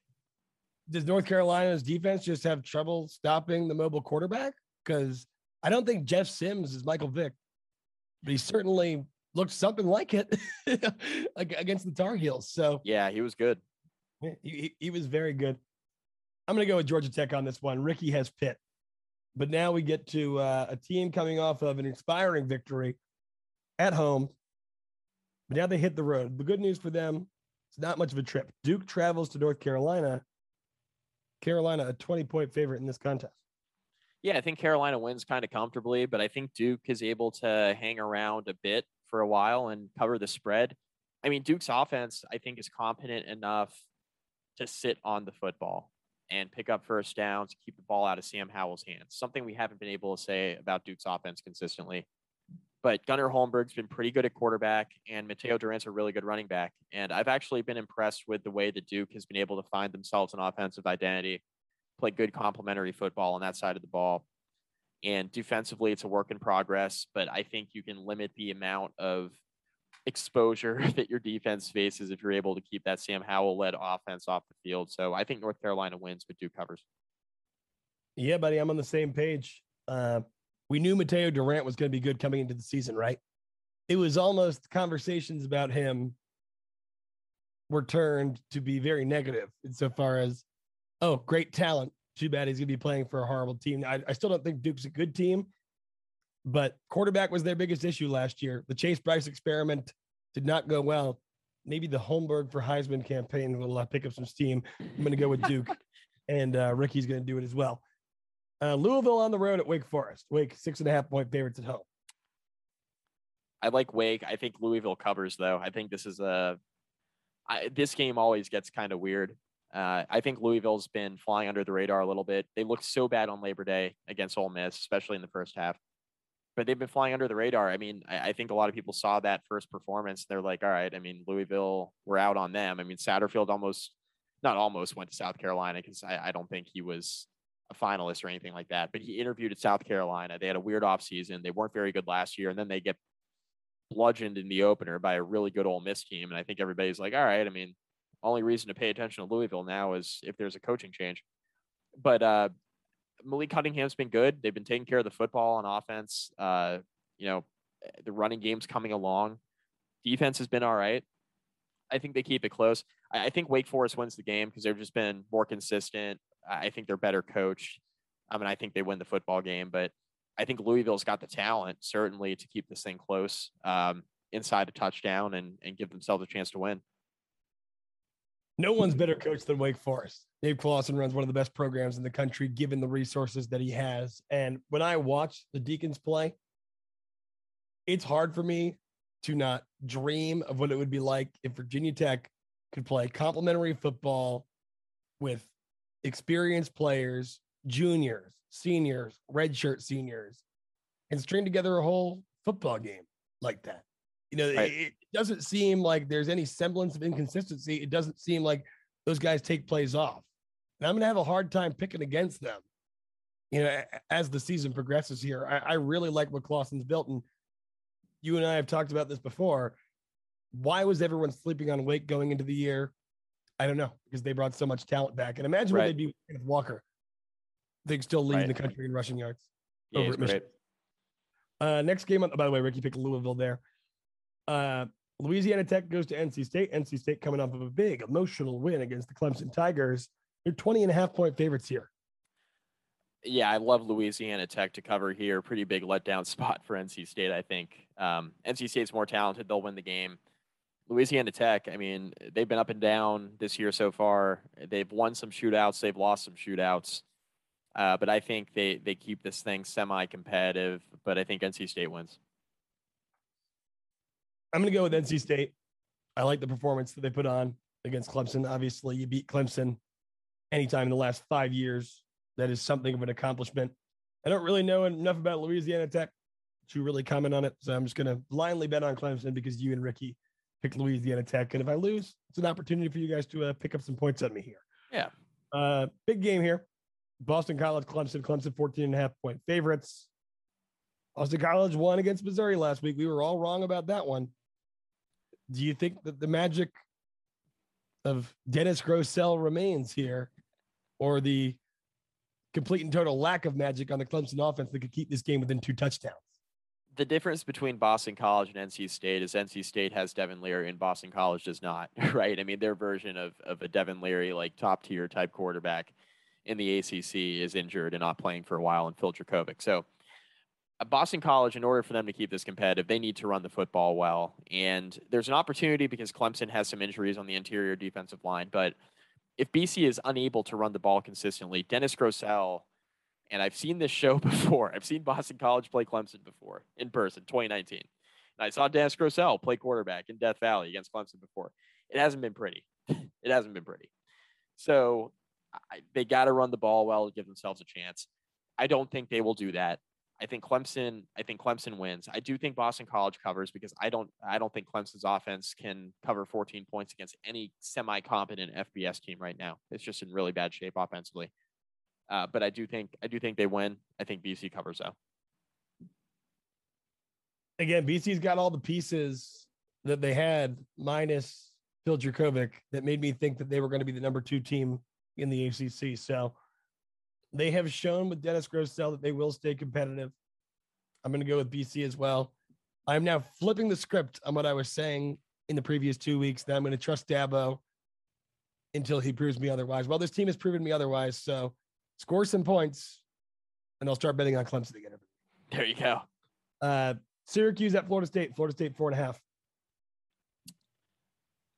[0.91, 4.53] Does North Carolina's defense just have trouble stopping the mobile quarterback?
[4.85, 5.27] Because
[5.63, 7.33] I don't think Jeff Sims is Michael Vick,
[8.23, 9.05] but he certainly
[9.35, 10.39] looked something like it
[11.37, 12.51] against the Tar Heels.
[12.51, 13.59] So yeah, he was good.
[14.21, 15.57] He, he, he was very good.
[16.47, 17.81] I'm going to go with Georgia Tech on this one.
[17.81, 18.59] Ricky has Pitt,
[19.35, 22.97] but now we get to uh, a team coming off of an inspiring victory
[23.79, 24.29] at home.
[25.49, 26.39] But now they hit the road.
[26.39, 27.27] The good news for them,
[27.71, 28.51] it's not much of a trip.
[28.65, 30.23] Duke travels to North Carolina.
[31.41, 33.33] Carolina, a 20 point favorite in this contest.
[34.23, 37.77] Yeah, I think Carolina wins kind of comfortably, but I think Duke is able to
[37.79, 40.75] hang around a bit for a while and cover the spread.
[41.23, 43.73] I mean, Duke's offense, I think, is competent enough
[44.59, 45.91] to sit on the football
[46.31, 49.11] and pick up first downs, keep the ball out of Sam Howell's hands.
[49.11, 52.07] Something we haven't been able to say about Duke's offense consistently.
[52.87, 56.47] But Gunnar Holmberg's been pretty good at quarterback, and Mataeo Durant's a really good running
[56.47, 56.73] back.
[56.93, 59.93] And I've actually been impressed with the way that Duke has been able to find
[59.93, 61.43] themselves an offensive identity,
[61.99, 64.25] play good complementary football on that side of the ball.
[65.03, 68.93] And defensively, it's a work in progress, but I think you can limit the amount
[69.01, 69.33] of
[70.07, 74.29] exposure that your defense faces if you're able to keep that Sam Howell led offense
[74.29, 74.93] off the field.
[74.93, 76.85] So I think North Carolina wins, but Duke covers.
[78.15, 79.61] Yeah, buddy, I'm on the same page.
[79.89, 80.21] Uh,
[80.69, 83.19] we knew Mataeo Durant was going to be good coming into the season, right?
[83.89, 86.15] It was almost conversations about him
[87.69, 90.45] were turned to be very negative insofar as,
[91.01, 91.93] oh, great talent.
[92.17, 93.85] Too bad he's going to be playing for a horrible team.
[93.87, 95.47] I, I still don't think Duke's a good team,
[96.45, 98.65] but quarterback was their biggest issue last year.
[98.69, 99.93] The Chase Brice experiment
[100.35, 101.21] did not go well.
[101.67, 104.63] Maybe the Holmberg for Heisman campaign will uh, pick up some steam.
[104.81, 105.69] I'm going to go with Duke,
[106.29, 107.83] and uh, Ricky's going to do it as well.
[108.63, 110.25] Uh, Louisville on the road at Wake Forest.
[110.31, 111.83] Wake six and a half point favorites at home.
[113.63, 114.23] I like Wake.
[114.27, 115.61] I think Louisville covers though.
[115.63, 116.59] I think this is a
[117.49, 119.37] I, this game always gets kind of weird.
[119.75, 122.47] Uh, I think Louisville's been flying under the radar a little bit.
[122.57, 125.77] They looked so bad on Labor Day against Ole Miss, especially in the first half.
[126.57, 127.71] But they've been flying under the radar.
[127.71, 130.25] I mean, I, I think a lot of people saw that first performance.
[130.25, 132.81] They're like, all right, I mean, Louisville, we're out on them.
[132.81, 133.93] I mean, Satterfield almost,
[134.43, 137.27] not almost went to South Carolina because I, I don't think he was
[137.71, 138.91] a finalist or anything like that.
[138.93, 140.39] But he interviewed at South Carolina.
[140.41, 141.43] They had a weird offseason.
[141.43, 142.51] They weren't very good last year.
[142.51, 142.97] And then they get
[143.91, 146.31] bludgeoned in the opener by a really good Ole Miss team.
[146.31, 147.75] And I think everybody's like, all right, I mean,
[148.23, 151.23] only reason to pay attention to Louisville now is if there's a coaching change.
[152.01, 152.49] But uh,
[153.25, 154.39] Malik Cunningham's been good.
[154.43, 156.31] They've been taking care of the football on offense.
[156.39, 156.79] Uh,
[157.19, 157.45] you know,
[158.05, 159.39] the running game's coming along.
[160.05, 161.05] Defense has been all right.
[161.91, 162.85] I think they keep it close.
[163.13, 166.21] I, I think Wake Forest wins the game because they've just been more consistent.
[166.49, 167.81] I think they're better coached.
[168.31, 169.93] I mean, I think they win the football game, but
[170.39, 174.73] I think Louisville's got the talent certainly to keep this thing close um, inside a
[174.73, 176.81] touchdown and and give themselves a chance to win.
[178.59, 180.25] No one's better coached than Wake Forest.
[180.43, 183.61] Dave Clawson runs one of the best programs in the country, given the resources that
[183.61, 184.23] he has.
[184.31, 186.35] And when I watch the Deacons play,
[187.87, 188.77] it's hard for me
[189.25, 192.31] to not dream of what it would be like if Virginia Tech
[192.73, 194.47] could play complementary football
[195.21, 195.47] with
[196.07, 200.43] experienced players, juniors, seniors, redshirt seniors,
[201.11, 203.03] and string together a whole football game
[203.43, 203.83] like that.
[204.31, 204.73] You know, right.
[204.73, 207.77] it, doesn't seem like there's any semblance of inconsistency.
[207.77, 208.65] It doesn't seem like
[209.07, 210.23] those guys take plays off.
[210.79, 212.61] And I'm going to have a hard time picking against them,
[213.51, 213.81] you know,
[214.11, 215.47] as the season progresses here.
[215.49, 217.09] I, I really like what Clawson's built.
[217.09, 217.23] And
[218.21, 219.75] you and I have talked about this before.
[220.53, 222.93] Why was everyone sleeping on Wake going into the year?
[223.59, 225.39] I don't know because they brought so much talent back.
[225.39, 225.83] And imagine right.
[225.83, 226.83] what they'd be with Walker.
[227.87, 228.57] They'd still leading right.
[228.57, 229.43] the country in rushing yards.
[229.93, 230.43] Yeah, over at Michigan.
[231.61, 233.61] Uh, next game, on, by the way, Ricky picked Louisville there.
[234.47, 234.87] Uh,
[235.21, 236.73] Louisiana Tech goes to NC State.
[236.73, 240.09] NC State coming off of a big emotional win against the Clemson Tigers.
[240.45, 241.91] They're 20 and a half point favorites here.
[243.25, 245.41] Yeah, I love Louisiana Tech to cover here.
[245.43, 247.89] Pretty big letdown spot for NC State, I think.
[247.99, 249.49] Um, NC State's more talented.
[249.49, 250.19] They'll win the game.
[250.89, 254.43] Louisiana Tech, I mean, they've been up and down this year so far.
[254.69, 257.03] They've won some shootouts, they've lost some shootouts.
[257.75, 261.69] Uh, but I think they, they keep this thing semi competitive, but I think NC
[261.69, 262.19] State wins.
[264.53, 265.53] I'm going to go with NC State.
[266.17, 268.49] I like the performance that they put on against Clemson.
[268.49, 269.77] Obviously, you beat Clemson
[270.53, 272.03] anytime in the last five years.
[272.39, 273.73] That is something of an accomplishment.
[274.25, 276.11] I don't really know enough about Louisiana Tech
[276.71, 277.55] to really comment on it.
[277.61, 280.17] So I'm just going to blindly bet on Clemson because you and Ricky
[280.63, 281.55] picked Louisiana Tech.
[281.55, 283.97] And if I lose, it's an opportunity for you guys to uh, pick up some
[283.97, 284.61] points on me here.
[284.93, 285.09] Yeah.
[285.53, 286.67] Uh, big game here.
[287.21, 290.09] Boston College, Clemson, Clemson 14 and a half point favorites.
[291.15, 292.97] Boston College won against Missouri last week.
[292.99, 294.29] We were all wrong about that one
[295.51, 296.71] do you think that the magic
[298.05, 300.31] of Dennis Grosel remains here,
[300.99, 301.55] or the
[302.55, 305.41] complete and total lack of magic on the Clemson offense that could keep this game
[305.41, 306.15] within two touchdowns?
[306.97, 310.79] The difference between Boston College and NC State is NC State has Devin Leary and
[310.79, 312.39] Boston College does not, right?
[312.41, 315.93] I mean, their version of, of a Devin Leary, like top tier type quarterback
[316.47, 319.61] in the ACC, is injured and not playing for a while, and Phil Jurkovec.
[319.61, 319.85] So
[320.81, 323.43] uh, Boston College, in order for them to keep this competitive, they need to run
[323.43, 324.35] the football well.
[324.51, 328.49] And there's an opportunity because Clemson has some injuries on the interior defensive line.
[328.51, 328.75] But
[329.37, 332.63] if BC is unable to run the ball consistently, Dennis Grosel,
[333.31, 337.25] and I've seen this show before, I've seen Boston College play Clemson before in person,
[337.27, 337.81] 2019.
[338.39, 341.53] And I saw Dennis Grosel play quarterback in Death Valley against Clemson before.
[341.89, 342.65] It hasn't been pretty.
[342.89, 343.91] it hasn't been pretty.
[344.57, 345.13] So
[345.71, 348.07] I, they got to run the ball well to give themselves a chance.
[348.59, 349.81] I don't think they will do that.
[350.21, 351.03] I think Clemson.
[351.17, 352.09] I think Clemson wins.
[352.13, 354.09] I do think Boston College covers because I don't.
[354.27, 359.39] I don't think Clemson's offense can cover 14 points against any semi-competent FBS team right
[359.39, 359.59] now.
[359.71, 361.31] It's just in really bad shape offensively.
[362.09, 362.95] Uh, but I do think.
[363.03, 363.77] I do think they win.
[364.01, 364.95] I think BC covers though.
[367.59, 369.47] Again, BC's got all the pieces
[369.85, 371.51] that they had, minus
[371.85, 374.41] Phil Jurkovec, that made me think that they were going to be the number two
[374.41, 374.79] team
[375.17, 375.97] in the ACC.
[375.97, 376.35] So
[377.33, 380.13] they have shown with Dennis Grosel that they will stay competitive.
[381.05, 382.33] I'm going to go with BC as well.
[382.87, 386.43] I'm now flipping the script on what I was saying in the previous two weeks
[386.45, 387.59] that I'm going to trust Dabo
[388.75, 389.89] until he proves me otherwise.
[389.89, 391.17] Well, this team has proven me otherwise.
[391.17, 391.55] So
[391.99, 393.03] score some points
[393.81, 394.93] and I'll start betting on Clemson again.
[395.53, 396.01] There you go.
[396.61, 396.95] Uh,
[397.27, 399.21] Syracuse at Florida State, Florida State four and a half.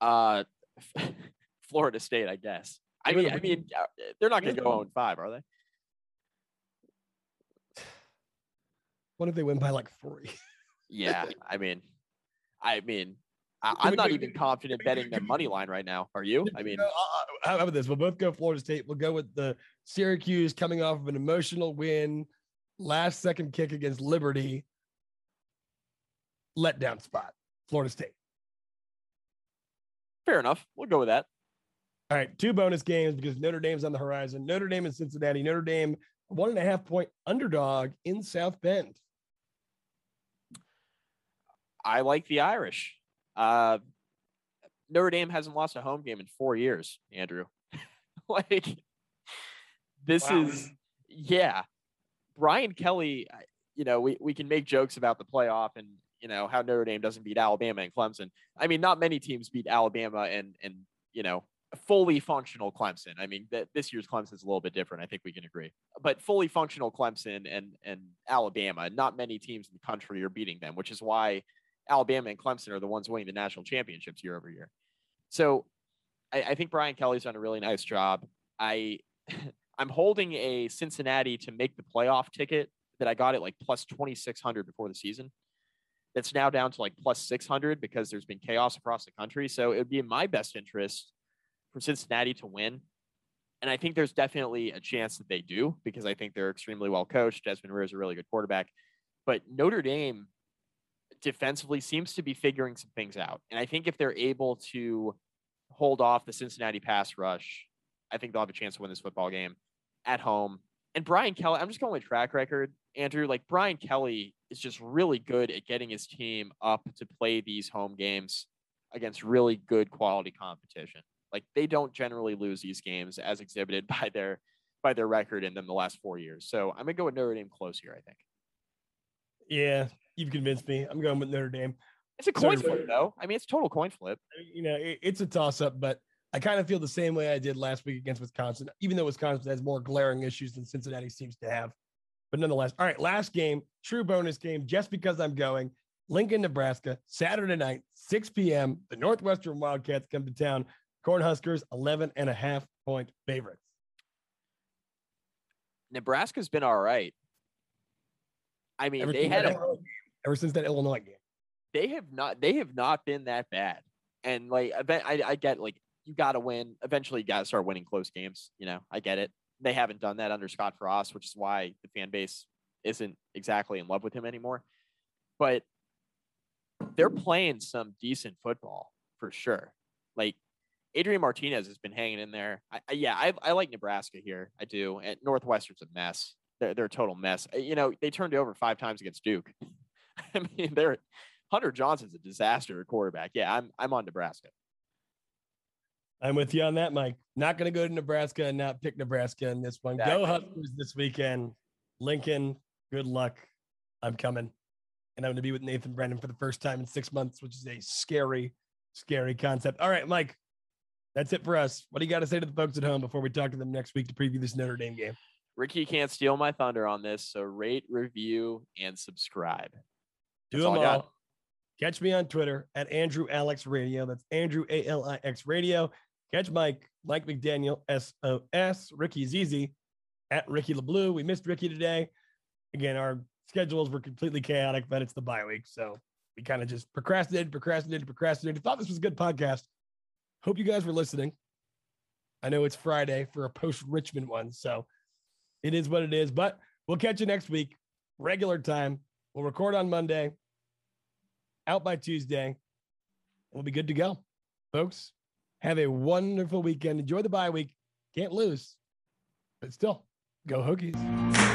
[0.01, 0.45] Uh,
[1.71, 2.81] Florida State, I guess.
[3.05, 3.85] I mean, I mean, uh,
[4.21, 5.41] they're not going to go on five, are they?
[9.17, 10.31] What if they win by like three?
[10.89, 11.83] yeah, I mean,
[12.63, 13.17] I mean,
[13.63, 16.09] I, am not even confident betting their money line right now.
[16.15, 16.47] Are you?
[16.57, 16.79] I mean,
[17.43, 17.89] how about this?
[17.89, 18.87] We'll both go Florida State.
[18.87, 22.27] We'll go with the Syracuse coming off of an emotional win,
[22.79, 24.65] last second kick against Liberty,
[26.57, 27.33] letdown spot.
[27.69, 28.13] Florida State.
[30.25, 30.65] Fair enough.
[30.77, 31.27] We'll go with that.
[32.11, 34.47] All right, two bonus games because Notre Dame's on the horizon.
[34.47, 35.43] Notre Dame and Cincinnati.
[35.43, 35.97] Notre Dame,
[36.29, 38.97] one and a half point underdog in South Bend.
[41.85, 42.98] I like the Irish.
[43.39, 43.79] Uh,
[44.91, 47.45] Notre Dame hasn't lost a home game in four years, Andrew.
[48.29, 48.67] like,
[50.05, 50.43] this wow.
[50.43, 50.71] is,
[51.09, 51.63] yeah.
[52.37, 53.29] Brian Kelly,
[53.77, 55.87] you know, we, we can make jokes about the playoff and,
[56.21, 58.31] you know, how Notre Dame doesn't beat Alabama and Clemson.
[58.57, 60.75] I mean, not many teams beat Alabama and, and,
[61.13, 61.45] you know,
[61.87, 63.15] fully functional Clemson.
[63.19, 65.03] I mean, that this year's Clemson is a little bit different.
[65.03, 65.73] I think we can agree.
[66.01, 70.59] But fully functional Clemson and and Alabama, not many teams in the country are beating
[70.61, 71.43] them, which is why
[71.89, 74.69] Alabama and Clemson are the ones winning the national championships year over year.
[75.31, 75.65] So
[76.33, 78.25] I, I think Brian Kelly's done a really nice job.
[78.59, 79.01] I
[79.79, 82.69] I'm holding a Cincinnati to make the playoff ticket
[82.99, 85.31] that I got at like plus 2600 before the season.
[86.17, 89.49] That's now down to like plus 600 because there's been chaos across the country.
[89.49, 91.13] So it would be in my best interest
[91.73, 92.81] for Cincinnati to win.
[93.63, 96.89] And I think there's definitely a chance that they do because I think they're extremely
[96.89, 97.45] well coached.
[97.45, 98.67] Desmond Ridder is a really good quarterback.
[99.27, 100.27] But Notre Dame
[101.23, 103.41] defensively seems to be figuring some things out.
[103.51, 105.15] And I think if they're able to
[105.71, 107.67] hold off the Cincinnati pass rush,
[108.13, 109.57] I think they'll have a chance to win this football game
[110.07, 110.61] at home.
[110.95, 113.27] And Brian Kelly, I'm just going with track record, Andrew.
[113.27, 117.69] Like Brian Kelly is just really good at getting his team up to play these
[117.69, 118.47] home games
[118.95, 121.03] against really good quality competition.
[121.33, 124.41] Like they don't generally lose these games as exhibited by their
[124.83, 126.47] by their record in them the last four years.
[126.49, 127.95] So I'm gonna go with Notre Dame close here.
[127.97, 128.19] I think.
[129.49, 129.89] Yeah,
[130.19, 130.87] you've convinced me.
[130.91, 131.75] I'm going with Notre Dame.
[132.19, 133.15] It's a coin flip, though.
[133.21, 134.19] I mean, it's total coin flip.
[134.53, 136.01] You know, it, it's a toss up, but
[136.33, 139.05] I kind of feel the same way I did last week against Wisconsin, even though
[139.05, 141.73] Wisconsin has more glaring issues than Cincinnati seems to have.
[142.31, 145.71] But nonetheless, all right, last game, true bonus game, just because I'm going.
[146.11, 148.79] Lincoln, Nebraska, Saturday night, 6 p.m.
[148.91, 150.65] The Northwestern Wildcats come to town.
[151.07, 153.63] Cornhuskers, 11 and a half point favorites.
[155.91, 157.15] Nebraska's been all right.
[158.79, 159.59] I mean, ever they had a,
[160.27, 161.15] ever since that Illinois game.
[161.75, 162.41] They have not.
[162.41, 163.81] They have not been that bad.
[164.25, 166.77] And like, I, I get like you got to win.
[166.83, 168.51] Eventually, you got to start winning close games.
[168.59, 169.31] You know, I get it.
[169.61, 172.47] They haven't done that under Scott Frost, which is why the fan base
[172.85, 174.63] isn't exactly in love with him anymore.
[175.39, 175.63] But
[176.97, 179.73] they're playing some decent football for sure.
[180.17, 180.37] Like
[180.95, 182.63] Adrian Martinez has been hanging in there.
[182.73, 184.51] I, I, yeah, I, I like Nebraska here.
[184.61, 185.01] I do.
[185.01, 187.47] And Northwestern's a mess they're, they're a total mess.
[187.55, 189.51] You know, they turned over five times against Duke.
[190.35, 190.99] I mean, they're
[191.51, 193.33] Hunter Johnson's a disaster quarterback.
[193.35, 194.49] Yeah, I'm I'm on Nebraska.
[196.21, 197.15] I'm with you on that, Mike.
[197.37, 199.95] Not going to go to Nebraska and not pick Nebraska in this one.
[199.95, 200.17] Exactly.
[200.17, 201.53] Go Huskers this weekend.
[202.01, 202.57] Lincoln,
[202.93, 203.39] good luck.
[204.03, 204.51] I'm coming.
[205.17, 207.41] And I'm going to be with Nathan Brennan for the first time in six months,
[207.41, 208.53] which is a scary,
[208.95, 209.81] scary concept.
[209.81, 210.37] All right, Mike,
[211.15, 211.87] that's it for us.
[211.91, 213.57] What do you got to say to the folks at home before we talk to
[213.57, 215.17] them next week to preview this Notre Dame game?
[215.57, 217.25] Ricky can't steal my thunder on this.
[217.25, 219.71] So rate, review, and subscribe.
[220.51, 220.85] Do them all.
[220.85, 221.13] all.
[221.81, 224.05] Catch me on Twitter at Andrew Alex Radio.
[224.05, 225.91] That's Andrew A L I X Radio.
[226.35, 229.69] Catch Mike, Mike McDaniel, S O S, Ricky ZZ
[230.31, 231.15] at Ricky LeBlue.
[231.15, 232.11] We missed Ricky today.
[232.75, 233.19] Again, our
[233.49, 235.63] schedules were completely chaotic, but it's the bye week.
[235.65, 235.99] So
[236.37, 238.63] we kind of just procrastinated, procrastinated, procrastinated.
[238.63, 239.63] Thought this was a good podcast.
[240.43, 241.33] Hope you guys were listening.
[242.43, 244.53] I know it's Friday for a post Richmond one.
[244.53, 244.87] So
[245.63, 246.31] it is what it is.
[246.31, 247.77] But we'll catch you next week,
[248.19, 249.01] regular time.
[249.39, 250.33] We'll record on Monday,
[251.69, 252.57] out by Tuesday.
[253.53, 254.19] We'll be good to go.
[254.73, 255.13] Folks,
[255.61, 256.99] have a wonderful weekend.
[256.99, 257.73] Enjoy the bye week.
[258.17, 258.75] Can't lose,
[259.61, 260.03] but still,
[260.49, 261.48] go Hokies.